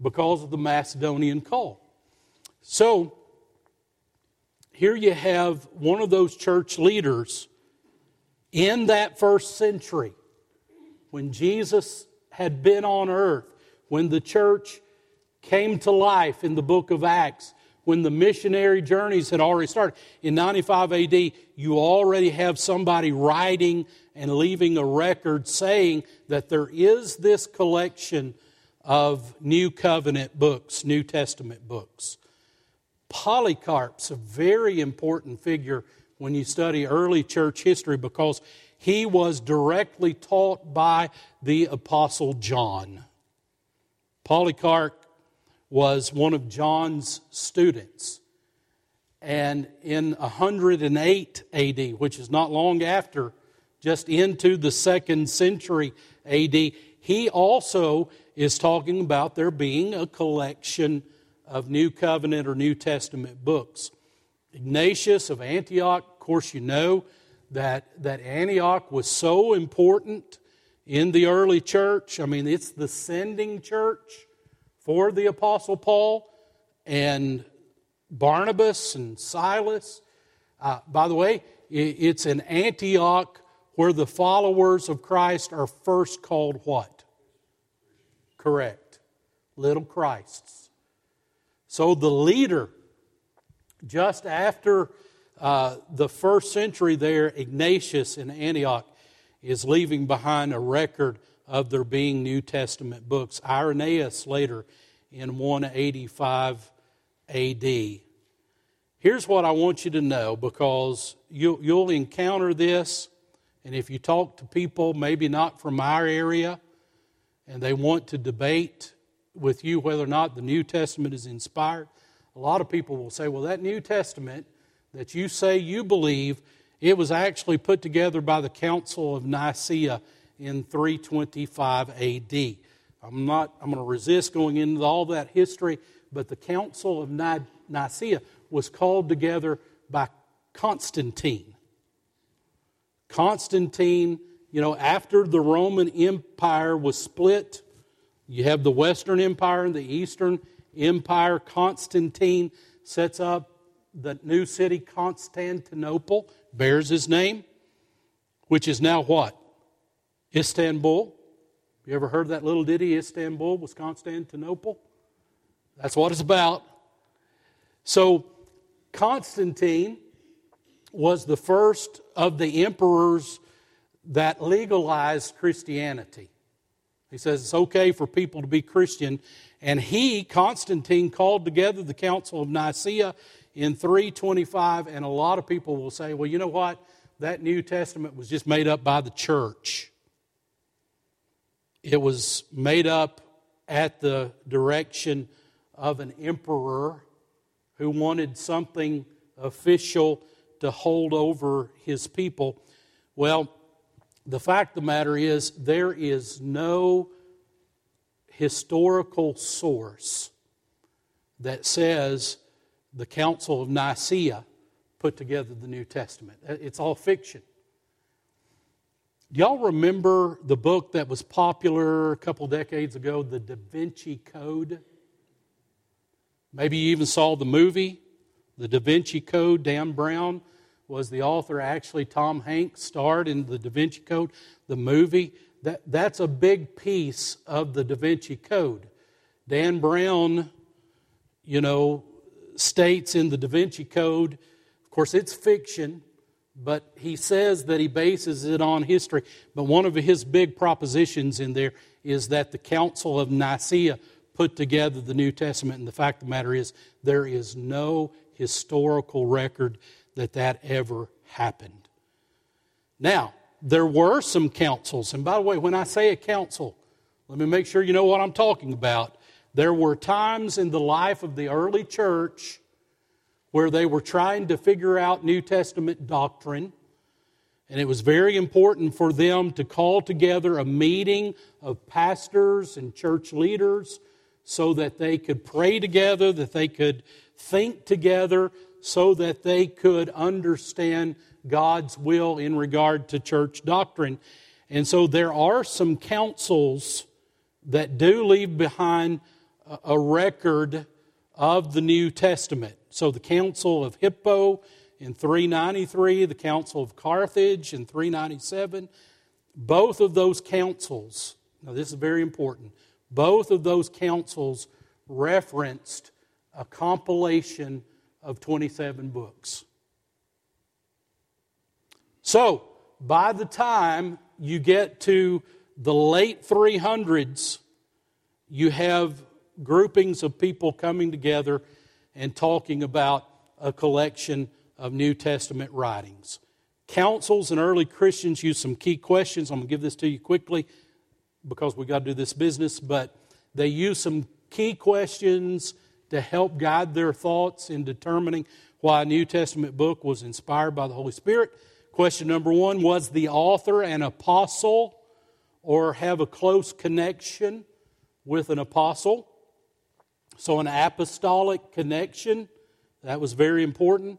because 0.00 0.42
of 0.42 0.50
the 0.50 0.58
Macedonian 0.58 1.40
call. 1.40 1.80
So, 2.62 3.16
here 4.72 4.94
you 4.94 5.12
have 5.12 5.64
one 5.72 6.00
of 6.00 6.10
those 6.10 6.36
church 6.36 6.78
leaders 6.78 7.48
in 8.52 8.86
that 8.86 9.18
first 9.18 9.56
century 9.56 10.14
when 11.10 11.32
Jesus 11.32 12.06
had 12.30 12.62
been 12.62 12.84
on 12.84 13.10
earth, 13.10 13.44
when 13.88 14.08
the 14.08 14.20
church 14.20 14.80
came 15.42 15.78
to 15.80 15.90
life 15.90 16.44
in 16.44 16.54
the 16.54 16.62
book 16.62 16.90
of 16.90 17.04
Acts 17.04 17.52
when 17.90 18.02
the 18.02 18.10
missionary 18.10 18.80
journeys 18.80 19.30
had 19.30 19.40
already 19.40 19.66
started. 19.66 19.98
In 20.22 20.36
95 20.36 20.92
AD, 20.92 21.32
you 21.56 21.76
already 21.76 22.30
have 22.30 22.56
somebody 22.56 23.10
writing 23.10 23.84
and 24.14 24.32
leaving 24.32 24.78
a 24.78 24.84
record 24.84 25.48
saying 25.48 26.04
that 26.28 26.48
there 26.48 26.68
is 26.72 27.16
this 27.16 27.48
collection 27.48 28.34
of 28.84 29.34
New 29.40 29.72
Covenant 29.72 30.38
books, 30.38 30.84
New 30.84 31.02
Testament 31.02 31.66
books. 31.66 32.16
Polycarp's 33.08 34.12
a 34.12 34.14
very 34.14 34.80
important 34.80 35.40
figure 35.40 35.84
when 36.18 36.32
you 36.32 36.44
study 36.44 36.86
early 36.86 37.24
church 37.24 37.64
history 37.64 37.96
because 37.96 38.40
he 38.78 39.04
was 39.04 39.40
directly 39.40 40.14
taught 40.14 40.72
by 40.72 41.10
the 41.42 41.66
Apostle 41.66 42.34
John. 42.34 43.04
Polycarp 44.22 44.99
was 45.70 46.12
one 46.12 46.34
of 46.34 46.48
John's 46.48 47.20
students. 47.30 48.20
And 49.22 49.68
in 49.82 50.12
108 50.12 51.42
AD, 51.52 51.94
which 51.98 52.18
is 52.18 52.30
not 52.30 52.50
long 52.50 52.82
after, 52.82 53.32
just 53.80 54.08
into 54.08 54.56
the 54.56 54.70
second 54.70 55.30
century 55.30 55.92
AD, 56.26 56.54
he 57.00 57.30
also 57.30 58.10
is 58.34 58.58
talking 58.58 59.00
about 59.00 59.36
there 59.36 59.50
being 59.50 59.94
a 59.94 60.06
collection 60.06 61.02
of 61.46 61.70
New 61.70 61.90
Covenant 61.90 62.48
or 62.48 62.54
New 62.54 62.74
Testament 62.74 63.44
books. 63.44 63.90
Ignatius 64.52 65.30
of 65.30 65.40
Antioch, 65.40 66.04
of 66.04 66.18
course, 66.18 66.52
you 66.52 66.60
know 66.60 67.04
that, 67.50 67.88
that 68.02 68.20
Antioch 68.20 68.90
was 68.90 69.08
so 69.08 69.54
important 69.54 70.38
in 70.86 71.12
the 71.12 71.26
early 71.26 71.60
church. 71.60 72.18
I 72.18 72.26
mean, 72.26 72.46
it's 72.46 72.70
the 72.70 72.88
sending 72.88 73.60
church 73.60 74.26
for 74.90 75.12
the 75.12 75.26
Apostle 75.26 75.76
Paul 75.76 76.28
and 76.84 77.44
Barnabas 78.10 78.96
and 78.96 79.20
Silas. 79.20 80.02
Uh, 80.60 80.80
by 80.88 81.06
the 81.06 81.14
way, 81.14 81.44
it's 81.70 82.26
in 82.26 82.40
Antioch 82.40 83.40
where 83.76 83.92
the 83.92 84.04
followers 84.04 84.88
of 84.88 85.00
Christ 85.00 85.52
are 85.52 85.68
first 85.68 86.22
called 86.22 86.62
what? 86.64 87.04
Correct. 88.36 88.98
Little 89.54 89.84
Christs. 89.84 90.70
So 91.68 91.94
the 91.94 92.10
leader, 92.10 92.70
just 93.86 94.26
after 94.26 94.90
uh, 95.40 95.76
the 95.88 96.08
first 96.08 96.52
century 96.52 96.96
there, 96.96 97.28
Ignatius 97.28 98.18
in 98.18 98.28
Antioch, 98.28 98.88
is 99.40 99.64
leaving 99.64 100.06
behind 100.06 100.52
a 100.52 100.58
record 100.58 101.20
of 101.50 101.68
there 101.68 101.82
being 101.82 102.22
New 102.22 102.40
Testament 102.40 103.08
books. 103.08 103.40
Irenaeus 103.44 104.24
later 104.24 104.64
in 105.10 105.36
185 105.36 106.70
AD. 107.28 108.00
Here's 108.98 109.26
what 109.26 109.44
I 109.44 109.50
want 109.50 109.84
you 109.84 109.90
to 109.90 110.00
know 110.00 110.36
because 110.36 111.16
you'll, 111.28 111.58
you'll 111.60 111.90
encounter 111.90 112.54
this, 112.54 113.08
and 113.64 113.74
if 113.74 113.90
you 113.90 113.98
talk 113.98 114.36
to 114.36 114.44
people, 114.44 114.94
maybe 114.94 115.28
not 115.28 115.60
from 115.60 115.80
our 115.80 116.06
area, 116.06 116.60
and 117.48 117.60
they 117.60 117.72
want 117.72 118.06
to 118.08 118.18
debate 118.18 118.94
with 119.34 119.64
you 119.64 119.80
whether 119.80 120.04
or 120.04 120.06
not 120.06 120.36
the 120.36 120.42
New 120.42 120.62
Testament 120.62 121.12
is 121.12 121.26
inspired, 121.26 121.88
a 122.36 122.38
lot 122.38 122.60
of 122.60 122.68
people 122.68 122.96
will 122.96 123.10
say, 123.10 123.26
well, 123.26 123.42
that 123.42 123.60
New 123.60 123.80
Testament 123.80 124.46
that 124.94 125.16
you 125.16 125.26
say 125.26 125.58
you 125.58 125.82
believe, 125.82 126.40
it 126.80 126.96
was 126.96 127.10
actually 127.10 127.58
put 127.58 127.82
together 127.82 128.20
by 128.20 128.40
the 128.40 128.48
Council 128.48 129.16
of 129.16 129.26
Nicaea 129.26 130.00
in 130.40 130.64
325 130.64 131.90
AD. 131.90 132.56
I'm 133.02 133.26
not, 133.26 133.54
I'm 133.60 133.66
going 133.66 133.76
to 133.76 133.82
resist 133.82 134.32
going 134.32 134.56
into 134.56 134.82
all 134.82 135.06
that 135.06 135.28
history, 135.28 135.78
but 136.12 136.28
the 136.28 136.36
Council 136.36 137.02
of 137.02 137.10
Nicaea 137.10 138.22
was 138.50 138.68
called 138.68 139.08
together 139.08 139.58
by 139.90 140.08
Constantine. 140.52 141.54
Constantine, 143.08 144.20
you 144.50 144.60
know, 144.60 144.76
after 144.76 145.26
the 145.26 145.40
Roman 145.40 145.88
Empire 145.90 146.76
was 146.76 146.96
split, 146.96 147.62
you 148.26 148.44
have 148.44 148.62
the 148.62 148.70
Western 148.70 149.20
Empire 149.20 149.64
and 149.64 149.74
the 149.74 149.94
Eastern 149.94 150.38
Empire. 150.76 151.38
Constantine 151.38 152.50
sets 152.84 153.20
up 153.20 153.50
the 153.92 154.18
new 154.22 154.46
city, 154.46 154.78
Constantinople, 154.78 156.28
bears 156.52 156.88
his 156.88 157.08
name, 157.08 157.44
which 158.46 158.68
is 158.68 158.80
now 158.80 159.02
what? 159.02 159.36
Istanbul. 160.34 161.14
You 161.86 161.94
ever 161.94 162.08
heard 162.08 162.28
that 162.28 162.44
little 162.44 162.64
ditty, 162.64 162.96
Istanbul 162.96 163.58
was 163.58 163.74
Constantinople? 163.74 164.78
That's 165.76 165.96
what 165.96 166.12
it's 166.12 166.20
about. 166.20 166.62
So, 167.84 168.26
Constantine 168.92 169.98
was 170.92 171.24
the 171.24 171.36
first 171.36 172.00
of 172.16 172.38
the 172.38 172.64
emperors 172.64 173.40
that 174.06 174.42
legalized 174.42 175.36
Christianity. 175.38 176.28
He 177.10 177.18
says 177.18 177.42
it's 177.42 177.54
okay 177.54 177.92
for 177.92 178.06
people 178.06 178.40
to 178.40 178.46
be 178.46 178.62
Christian. 178.62 179.20
And 179.60 179.80
he, 179.80 180.22
Constantine, 180.22 181.10
called 181.10 181.44
together 181.44 181.82
the 181.82 181.94
Council 181.94 182.42
of 182.42 182.48
Nicaea 182.48 183.14
in 183.54 183.74
325, 183.74 184.86
and 184.86 185.04
a 185.04 185.08
lot 185.08 185.38
of 185.38 185.46
people 185.46 185.76
will 185.76 185.90
say, 185.90 186.14
well, 186.14 186.28
you 186.28 186.38
know 186.38 186.46
what? 186.46 186.78
That 187.18 187.42
New 187.42 187.62
Testament 187.62 188.16
was 188.16 188.28
just 188.28 188.46
made 188.46 188.68
up 188.68 188.84
by 188.84 189.00
the 189.00 189.10
church. 189.10 189.90
It 191.82 192.00
was 192.00 192.44
made 192.52 192.86
up 192.86 193.20
at 193.66 194.00
the 194.00 194.32
direction 194.46 195.28
of 195.74 196.00
an 196.00 196.12
emperor 196.20 197.04
who 197.74 197.90
wanted 197.90 198.36
something 198.36 199.06
official 199.38 200.22
to 200.60 200.70
hold 200.70 201.14
over 201.14 201.70
his 201.84 202.06
people. 202.06 202.60
Well, 203.16 203.50
the 204.26 204.40
fact 204.40 204.76
of 204.76 204.82
the 204.82 204.86
matter 204.86 205.16
is, 205.16 205.52
there 205.52 205.92
is 205.92 206.40
no 206.40 207.08
historical 208.28 209.34
source 209.34 210.30
that 211.38 211.64
says 211.64 212.36
the 212.92 213.06
Council 213.06 213.62
of 213.62 213.70
Nicaea 213.70 214.44
put 214.98 215.16
together 215.16 215.54
the 215.54 215.66
New 215.66 215.84
Testament. 215.84 216.38
It's 216.46 216.78
all 216.78 216.94
fiction. 216.94 217.42
Y'all 219.32 219.58
remember 219.58 220.40
the 220.42 220.56
book 220.56 220.90
that 220.90 221.06
was 221.06 221.22
popular 221.22 222.10
a 222.10 222.16
couple 222.16 222.48
decades 222.48 222.96
ago, 222.96 223.22
The 223.22 223.38
Da 223.38 223.54
Vinci 223.70 224.16
Code? 224.16 224.80
Maybe 226.52 226.78
you 226.78 226.90
even 226.90 227.06
saw 227.06 227.36
the 227.36 227.44
movie, 227.44 228.00
The 228.58 228.66
Da 228.66 228.80
Vinci 228.80 229.20
Code. 229.20 229.62
Dan 229.62 229.92
Brown 229.92 230.40
was 230.88 231.10
the 231.10 231.22
author. 231.22 231.60
Actually, 231.60 232.06
Tom 232.06 232.40
Hanks 232.40 232.82
starred 232.82 233.28
in 233.28 233.46
The 233.46 233.56
Da 233.56 233.70
Vinci 233.70 234.00
Code, 234.00 234.32
the 234.66 234.74
movie. 234.74 235.32
That, 235.62 235.82
that's 235.86 236.18
a 236.18 236.26
big 236.26 236.74
piece 236.74 237.36
of 237.46 237.72
the 237.72 237.84
Da 237.84 237.94
Vinci 237.94 238.34
Code. 238.34 238.88
Dan 239.46 239.78
Brown, 239.78 240.50
you 241.44 241.60
know, 241.60 242.02
states 242.56 243.14
in 243.14 243.28
the 243.28 243.36
Da 243.36 243.46
Vinci 243.46 243.84
Code, 243.84 244.32
of 244.32 244.90
course, 244.90 245.14
it's 245.14 245.32
fiction, 245.32 246.02
but 246.62 246.92
he 246.96 247.16
says 247.16 247.64
that 247.66 247.80
he 247.80 247.88
bases 247.88 248.44
it 248.44 248.60
on 248.60 248.82
history. 248.82 249.22
But 249.54 249.64
one 249.64 249.86
of 249.86 249.94
his 249.94 250.24
big 250.24 250.56
propositions 250.56 251.40
in 251.40 251.52
there 251.52 251.72
is 252.04 252.28
that 252.28 252.52
the 252.52 252.58
Council 252.58 253.18
of 253.18 253.30
Nicaea 253.30 253.98
put 254.34 254.56
together 254.56 255.00
the 255.00 255.14
New 255.14 255.32
Testament. 255.32 255.78
And 255.78 255.88
the 255.88 255.92
fact 255.92 256.22
of 256.22 256.28
the 256.28 256.30
matter 256.30 256.54
is, 256.54 256.72
there 257.02 257.26
is 257.26 257.56
no 257.56 258.12
historical 258.34 259.26
record 259.26 259.78
that 260.14 260.32
that 260.34 260.60
ever 260.62 261.08
happened. 261.24 261.88
Now, 262.98 263.34
there 263.62 263.86
were 263.86 264.20
some 264.20 264.48
councils. 264.48 265.14
And 265.14 265.24
by 265.24 265.34
the 265.34 265.42
way, 265.42 265.58
when 265.58 265.74
I 265.74 265.84
say 265.84 266.10
a 266.10 266.16
council, 266.16 266.76
let 267.28 267.38
me 267.38 267.46
make 267.46 267.66
sure 267.66 267.82
you 267.82 267.92
know 267.92 268.04
what 268.04 268.20
I'm 268.20 268.32
talking 268.32 268.72
about. 268.72 269.16
There 269.54 269.74
were 269.74 269.96
times 269.96 270.58
in 270.58 270.70
the 270.70 270.80
life 270.80 271.22
of 271.22 271.36
the 271.36 271.48
early 271.48 271.84
church 271.84 272.60
where 273.50 273.70
they 273.70 273.86
were 273.86 274.00
trying 274.00 274.48
to 274.48 274.56
figure 274.56 274.98
out 274.98 275.24
New 275.24 275.40
Testament 275.40 276.06
doctrine. 276.06 276.72
And 277.68 277.80
it 277.80 277.86
was 277.86 278.00
very 278.00 278.36
important 278.36 278.94
for 278.94 279.12
them 279.12 279.52
to 279.52 279.64
call 279.64 280.02
together 280.02 280.58
a 280.58 280.64
meeting 280.64 281.34
of 281.62 281.86
pastors 281.86 282.76
and 282.76 282.94
church 282.94 283.32
leaders 283.32 284.00
so 284.44 284.74
that 284.74 284.98
they 284.98 285.18
could 285.18 285.44
pray 285.44 285.78
together, 285.78 286.32
that 286.32 286.52
they 286.52 286.68
could 286.68 287.02
think 287.36 287.84
together, 287.84 288.50
so 288.80 289.14
that 289.14 289.42
they 289.42 289.66
could 289.66 290.08
understand 290.10 291.14
God's 291.46 291.96
will 291.96 292.38
in 292.38 292.56
regard 292.56 293.08
to 293.08 293.20
church 293.20 293.64
doctrine. 293.64 294.18
And 294.68 294.86
so 294.86 295.06
there 295.06 295.32
are 295.32 295.64
some 295.64 295.96
councils 295.96 297.06
that 297.66 297.98
do 297.98 298.24
leave 298.24 298.56
behind 298.56 299.20
a 299.84 299.98
record 299.98 300.86
of 301.34 301.72
the 301.72 301.80
New 301.80 302.10
Testament. 302.10 302.76
So 302.90 303.10
the 303.10 303.20
Council 303.20 303.84
of 303.84 303.94
Hippo 303.96 304.62
in 304.98 305.14
393, 305.14 306.26
the 306.26 306.34
Council 306.34 306.82
of 306.82 306.96
Carthage 306.96 307.72
in 307.72 307.86
397, 307.86 308.88
both 309.54 310.00
of 310.00 310.14
those 310.14 310.40
councils, 310.40 311.36
now 311.62 311.72
this 311.72 311.88
is 311.88 311.94
very 311.94 312.20
important, 312.20 312.72
both 313.10 313.50
of 313.50 313.62
those 313.62 313.88
councils 313.88 314.68
referenced 315.08 316.10
a 316.54 316.64
compilation 316.64 317.82
of 318.22 318.40
27 318.40 319.08
books. 319.10 319.64
So, 322.22 322.64
by 323.00 323.32
the 323.32 323.46
time 323.46 324.18
you 324.38 324.58
get 324.58 325.00
to 325.00 325.42
the 325.76 325.94
late 325.94 326.42
300s, 326.42 327.58
you 328.48 328.70
have 328.70 329.22
groupings 329.62 330.22
of 330.22 330.38
people 330.38 330.72
coming 330.72 331.10
together 331.10 331.62
and 332.14 332.34
talking 332.34 332.82
about 332.82 333.26
a 333.60 333.72
collection 333.72 334.48
of 334.78 334.92
New 334.92 335.14
Testament 335.14 335.70
writings. 335.72 336.38
councils 336.86 337.50
and 337.52 337.60
early 337.60 337.84
Christians 337.84 338.42
use 338.42 338.58
some 338.58 338.74
key 338.74 338.96
questions. 338.96 339.50
I'm 339.50 339.58
going 339.58 339.68
to 339.68 339.70
give 339.70 339.80
this 339.80 339.94
to 339.96 340.08
you 340.08 340.18
quickly 340.18 340.66
because 341.46 341.76
we 341.76 341.86
got 341.86 342.00
to 342.00 342.06
do 342.06 342.14
this 342.14 342.32
business, 342.32 342.80
but 342.80 343.14
they 343.54 343.68
use 343.68 344.00
some 344.00 344.26
key 344.50 344.74
questions 344.74 345.74
to 346.10 346.20
help 346.20 346.58
guide 346.58 346.94
their 346.94 347.12
thoughts 347.12 347.70
in 347.70 347.84
determining 347.84 348.46
why 348.80 349.02
a 349.02 349.04
New 349.04 349.24
Testament 349.24 349.76
book 349.76 350.02
was 350.04 350.22
inspired 350.22 350.72
by 350.72 350.88
the 350.88 350.94
Holy 350.94 351.12
Spirit. 351.12 351.52
Question 351.92 352.28
number 352.28 352.52
one 352.52 352.82
Was 352.82 353.10
the 353.10 353.28
author 353.28 353.82
an 353.82 354.02
apostle 354.02 354.96
or 355.62 355.92
have 355.94 356.20
a 356.20 356.26
close 356.26 356.72
connection 356.72 357.64
with 358.24 358.50
an 358.50 358.58
apostle? 358.58 359.28
So, 360.40 360.58
an 360.58 360.66
apostolic 360.66 361.70
connection, 361.72 362.48
that 363.04 363.20
was 363.20 363.34
very 363.34 363.62
important. 363.62 364.18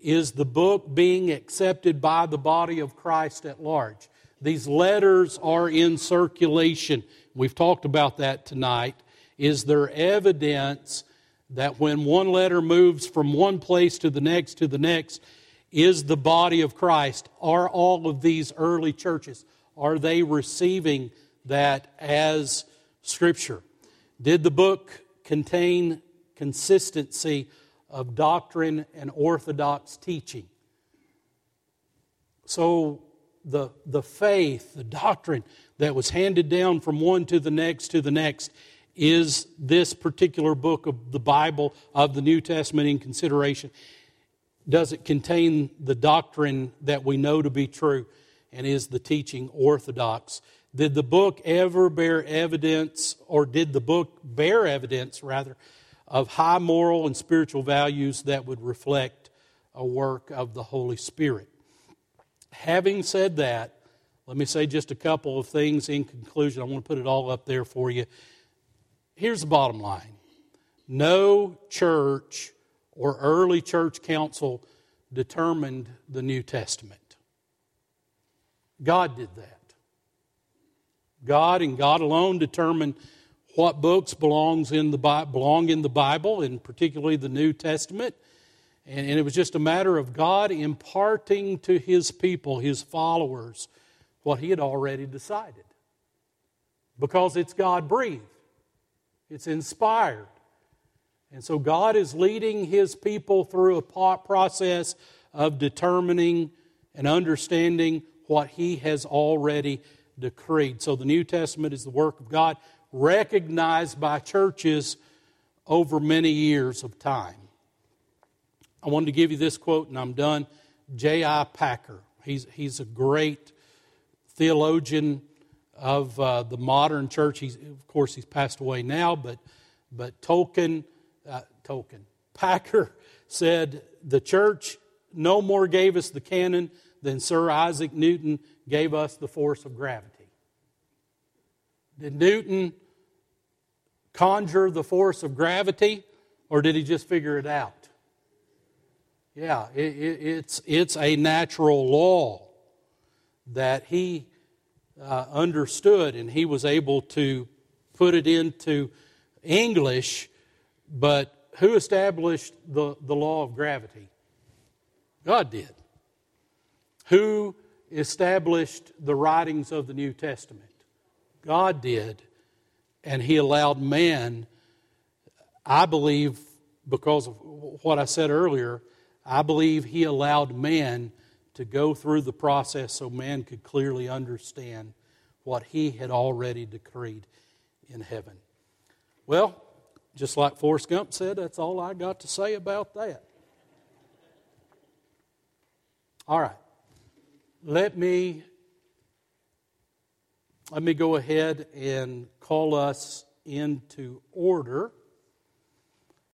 Is 0.00 0.32
the 0.32 0.44
book 0.44 0.92
being 0.92 1.30
accepted 1.30 2.00
by 2.00 2.26
the 2.26 2.36
body 2.36 2.80
of 2.80 2.96
Christ 2.96 3.46
at 3.46 3.62
large? 3.62 4.08
These 4.40 4.66
letters 4.66 5.38
are 5.40 5.68
in 5.68 5.98
circulation. 5.98 7.04
We've 7.32 7.54
talked 7.54 7.84
about 7.84 8.16
that 8.16 8.44
tonight. 8.44 8.96
Is 9.38 9.62
there 9.62 9.88
evidence 9.90 11.04
that 11.50 11.78
when 11.78 12.04
one 12.04 12.32
letter 12.32 12.60
moves 12.60 13.06
from 13.06 13.32
one 13.32 13.60
place 13.60 13.98
to 13.98 14.10
the 14.10 14.20
next 14.20 14.54
to 14.58 14.66
the 14.66 14.78
next, 14.78 15.22
is 15.70 16.02
the 16.02 16.16
body 16.16 16.62
of 16.62 16.74
Christ? 16.74 17.28
Are 17.40 17.68
all 17.68 18.08
of 18.08 18.20
these 18.20 18.52
early 18.56 18.92
churches, 18.92 19.44
are 19.76 20.00
they 20.00 20.24
receiving 20.24 21.12
that 21.44 21.86
as 22.00 22.64
Scripture? 23.02 23.62
Did 24.20 24.42
the 24.42 24.50
book 24.50 25.02
contain 25.32 26.02
consistency 26.36 27.48
of 27.88 28.14
doctrine 28.14 28.84
and 28.92 29.10
orthodox 29.14 29.96
teaching? 29.96 30.46
So, 32.44 33.02
the, 33.42 33.70
the 33.86 34.02
faith, 34.02 34.74
the 34.74 34.84
doctrine 34.84 35.42
that 35.78 35.94
was 35.94 36.10
handed 36.10 36.50
down 36.50 36.80
from 36.80 37.00
one 37.00 37.24
to 37.24 37.40
the 37.40 37.50
next 37.50 37.88
to 37.92 38.02
the 38.02 38.10
next, 38.10 38.52
is 38.94 39.46
this 39.58 39.94
particular 39.94 40.54
book 40.54 40.84
of 40.84 41.12
the 41.12 41.18
Bible, 41.18 41.74
of 41.94 42.12
the 42.12 42.20
New 42.20 42.42
Testament, 42.42 42.86
in 42.86 42.98
consideration? 42.98 43.70
Does 44.68 44.92
it 44.92 45.06
contain 45.06 45.70
the 45.80 45.94
doctrine 45.94 46.72
that 46.82 47.04
we 47.04 47.16
know 47.16 47.40
to 47.40 47.48
be 47.48 47.66
true? 47.66 48.04
And 48.52 48.66
is 48.66 48.88
the 48.88 48.98
teaching 48.98 49.48
orthodox? 49.54 50.42
Did 50.74 50.94
the 50.94 51.02
book 51.02 51.40
ever 51.44 51.90
bear 51.90 52.24
evidence, 52.24 53.16
or 53.26 53.44
did 53.44 53.72
the 53.72 53.80
book 53.80 54.20
bear 54.24 54.66
evidence, 54.66 55.22
rather, 55.22 55.56
of 56.08 56.28
high 56.28 56.58
moral 56.58 57.06
and 57.06 57.16
spiritual 57.16 57.62
values 57.62 58.22
that 58.22 58.46
would 58.46 58.60
reflect 58.60 59.30
a 59.74 59.84
work 59.84 60.30
of 60.30 60.54
the 60.54 60.62
Holy 60.62 60.96
Spirit? 60.96 61.48
Having 62.52 63.02
said 63.02 63.36
that, 63.36 63.74
let 64.26 64.36
me 64.36 64.44
say 64.44 64.66
just 64.66 64.90
a 64.90 64.94
couple 64.94 65.38
of 65.38 65.46
things 65.46 65.88
in 65.88 66.04
conclusion. 66.04 66.62
I 66.62 66.64
want 66.64 66.84
to 66.84 66.88
put 66.88 66.98
it 66.98 67.06
all 67.06 67.30
up 67.30 67.44
there 67.44 67.64
for 67.64 67.90
you. 67.90 68.06
Here's 69.14 69.42
the 69.42 69.46
bottom 69.46 69.80
line 69.80 70.14
no 70.88 71.58
church 71.68 72.52
or 72.92 73.16
early 73.18 73.60
church 73.60 74.02
council 74.02 74.62
determined 75.12 75.88
the 76.08 76.22
New 76.22 76.42
Testament. 76.42 77.16
God 78.82 79.16
did 79.16 79.28
that. 79.36 79.61
God 81.24 81.62
and 81.62 81.78
God 81.78 82.00
alone 82.00 82.38
determined 82.38 82.94
what 83.54 83.80
books 83.80 84.14
belongs 84.14 84.72
in 84.72 84.90
the 84.90 84.98
belong 84.98 85.68
in 85.68 85.82
the 85.82 85.88
Bible, 85.88 86.42
and 86.42 86.62
particularly 86.62 87.16
the 87.16 87.28
New 87.28 87.52
Testament. 87.52 88.14
And, 88.86 89.08
and 89.08 89.18
it 89.18 89.22
was 89.22 89.34
just 89.34 89.54
a 89.54 89.58
matter 89.58 89.98
of 89.98 90.12
God 90.12 90.50
imparting 90.50 91.58
to 91.60 91.78
his 91.78 92.10
people, 92.10 92.58
his 92.58 92.82
followers, 92.82 93.68
what 94.22 94.40
he 94.40 94.50
had 94.50 94.60
already 94.60 95.06
decided. 95.06 95.64
Because 96.98 97.36
it's 97.36 97.52
God 97.52 97.88
breathed, 97.88 98.22
it's 99.28 99.46
inspired. 99.46 100.26
And 101.30 101.42
so 101.42 101.58
God 101.58 101.96
is 101.96 102.14
leading 102.14 102.66
his 102.66 102.94
people 102.94 103.44
through 103.44 103.78
a 103.78 103.82
process 104.18 104.94
of 105.32 105.58
determining 105.58 106.50
and 106.94 107.06
understanding 107.06 108.02
what 108.26 108.48
he 108.48 108.76
has 108.76 109.06
already 109.06 109.80
decreed. 110.18 110.82
So 110.82 110.96
the 110.96 111.04
New 111.04 111.24
Testament 111.24 111.74
is 111.74 111.84
the 111.84 111.90
work 111.90 112.20
of 112.20 112.28
God, 112.28 112.56
recognized 112.92 113.98
by 114.00 114.18
churches 114.18 114.96
over 115.66 116.00
many 116.00 116.30
years 116.30 116.82
of 116.82 116.98
time. 116.98 117.34
I 118.82 118.88
wanted 118.88 119.06
to 119.06 119.12
give 119.12 119.30
you 119.30 119.36
this 119.36 119.56
quote, 119.56 119.88
and 119.88 119.98
I'm 119.98 120.12
done. 120.12 120.46
J.I. 120.94 121.44
Packer. 121.52 122.00
He's, 122.24 122.46
he's 122.52 122.80
a 122.80 122.84
great 122.84 123.52
theologian 124.34 125.22
of 125.76 126.18
uh, 126.18 126.42
the 126.42 126.56
modern 126.56 127.08
church. 127.08 127.38
He's, 127.38 127.56
of 127.56 127.86
course, 127.86 128.14
he's 128.14 128.24
passed 128.24 128.60
away 128.60 128.82
now, 128.82 129.16
but, 129.16 129.38
but 129.90 130.20
Tolkien, 130.20 130.84
uh, 131.28 131.42
Tolkien, 131.64 132.02
Packer 132.34 132.92
said 133.28 133.82
the 134.02 134.20
church 134.20 134.78
no 135.14 135.42
more 135.42 135.66
gave 135.66 135.96
us 135.96 136.10
the 136.10 136.20
canon 136.20 136.70
than 137.02 137.20
Sir 137.20 137.50
Isaac 137.50 137.92
Newton 137.92 138.38
gave 138.68 138.94
us 138.94 139.16
the 139.16 139.28
force 139.28 139.64
of 139.64 139.76
gravity. 139.76 140.30
Did 141.98 142.14
Newton 142.16 142.72
conjure 144.12 144.70
the 144.70 144.84
force 144.84 145.22
of 145.22 145.36
gravity, 145.36 146.04
or 146.48 146.62
did 146.62 146.74
he 146.74 146.82
just 146.82 147.08
figure 147.08 147.38
it 147.38 147.46
out? 147.46 147.88
Yeah, 149.34 149.68
it, 149.74 149.96
it, 149.96 150.26
it's, 150.26 150.62
it's 150.66 150.96
a 150.96 151.16
natural 151.16 151.88
law 151.90 152.48
that 153.48 153.84
he 153.86 154.26
uh, 155.00 155.26
understood 155.32 156.14
and 156.14 156.30
he 156.30 156.44
was 156.44 156.64
able 156.64 157.02
to 157.02 157.48
put 157.94 158.14
it 158.14 158.26
into 158.26 158.90
English, 159.42 160.28
but 160.90 161.48
who 161.58 161.74
established 161.74 162.54
the, 162.66 162.94
the 163.00 163.14
law 163.14 163.42
of 163.42 163.54
gravity? 163.54 164.08
God 165.24 165.50
did. 165.50 165.70
Who 167.06 167.56
established 167.90 168.92
the 168.98 169.14
writings 169.14 169.72
of 169.72 169.86
the 169.86 169.94
New 169.94 170.12
Testament? 170.12 170.70
God 171.44 171.80
did. 171.80 172.22
And 173.04 173.22
He 173.22 173.36
allowed 173.36 173.80
man, 173.80 174.46
I 175.66 175.86
believe, 175.86 176.38
because 176.88 177.28
of 177.28 177.36
what 177.82 177.98
I 177.98 178.04
said 178.04 178.30
earlier, 178.30 178.82
I 179.24 179.42
believe 179.42 179.84
he 179.84 180.04
allowed 180.04 180.54
man 180.54 181.12
to 181.54 181.64
go 181.64 181.94
through 181.94 182.22
the 182.22 182.32
process 182.32 182.92
so 182.92 183.08
man 183.08 183.44
could 183.44 183.62
clearly 183.62 184.08
understand 184.08 184.94
what 185.44 185.64
he 185.64 185.90
had 185.90 186.10
already 186.10 186.66
decreed 186.66 187.26
in 187.88 188.00
heaven. 188.00 188.34
Well, 189.26 189.62
just 190.14 190.36
like 190.36 190.56
Forrest 190.56 190.88
Gump 190.88 191.12
said, 191.12 191.36
that's 191.36 191.58
all 191.58 191.80
I 191.80 191.94
got 191.94 192.20
to 192.20 192.28
say 192.28 192.54
about 192.54 192.94
that. 192.94 193.24
All 196.26 196.40
right. 196.40 196.56
Let 197.64 197.96
me 197.96 198.42
let 200.72 200.82
me 200.82 200.94
go 200.94 201.14
ahead 201.14 201.68
and 201.72 202.26
call 202.40 202.74
us 202.74 203.24
into 203.44 204.20
order. 204.32 204.90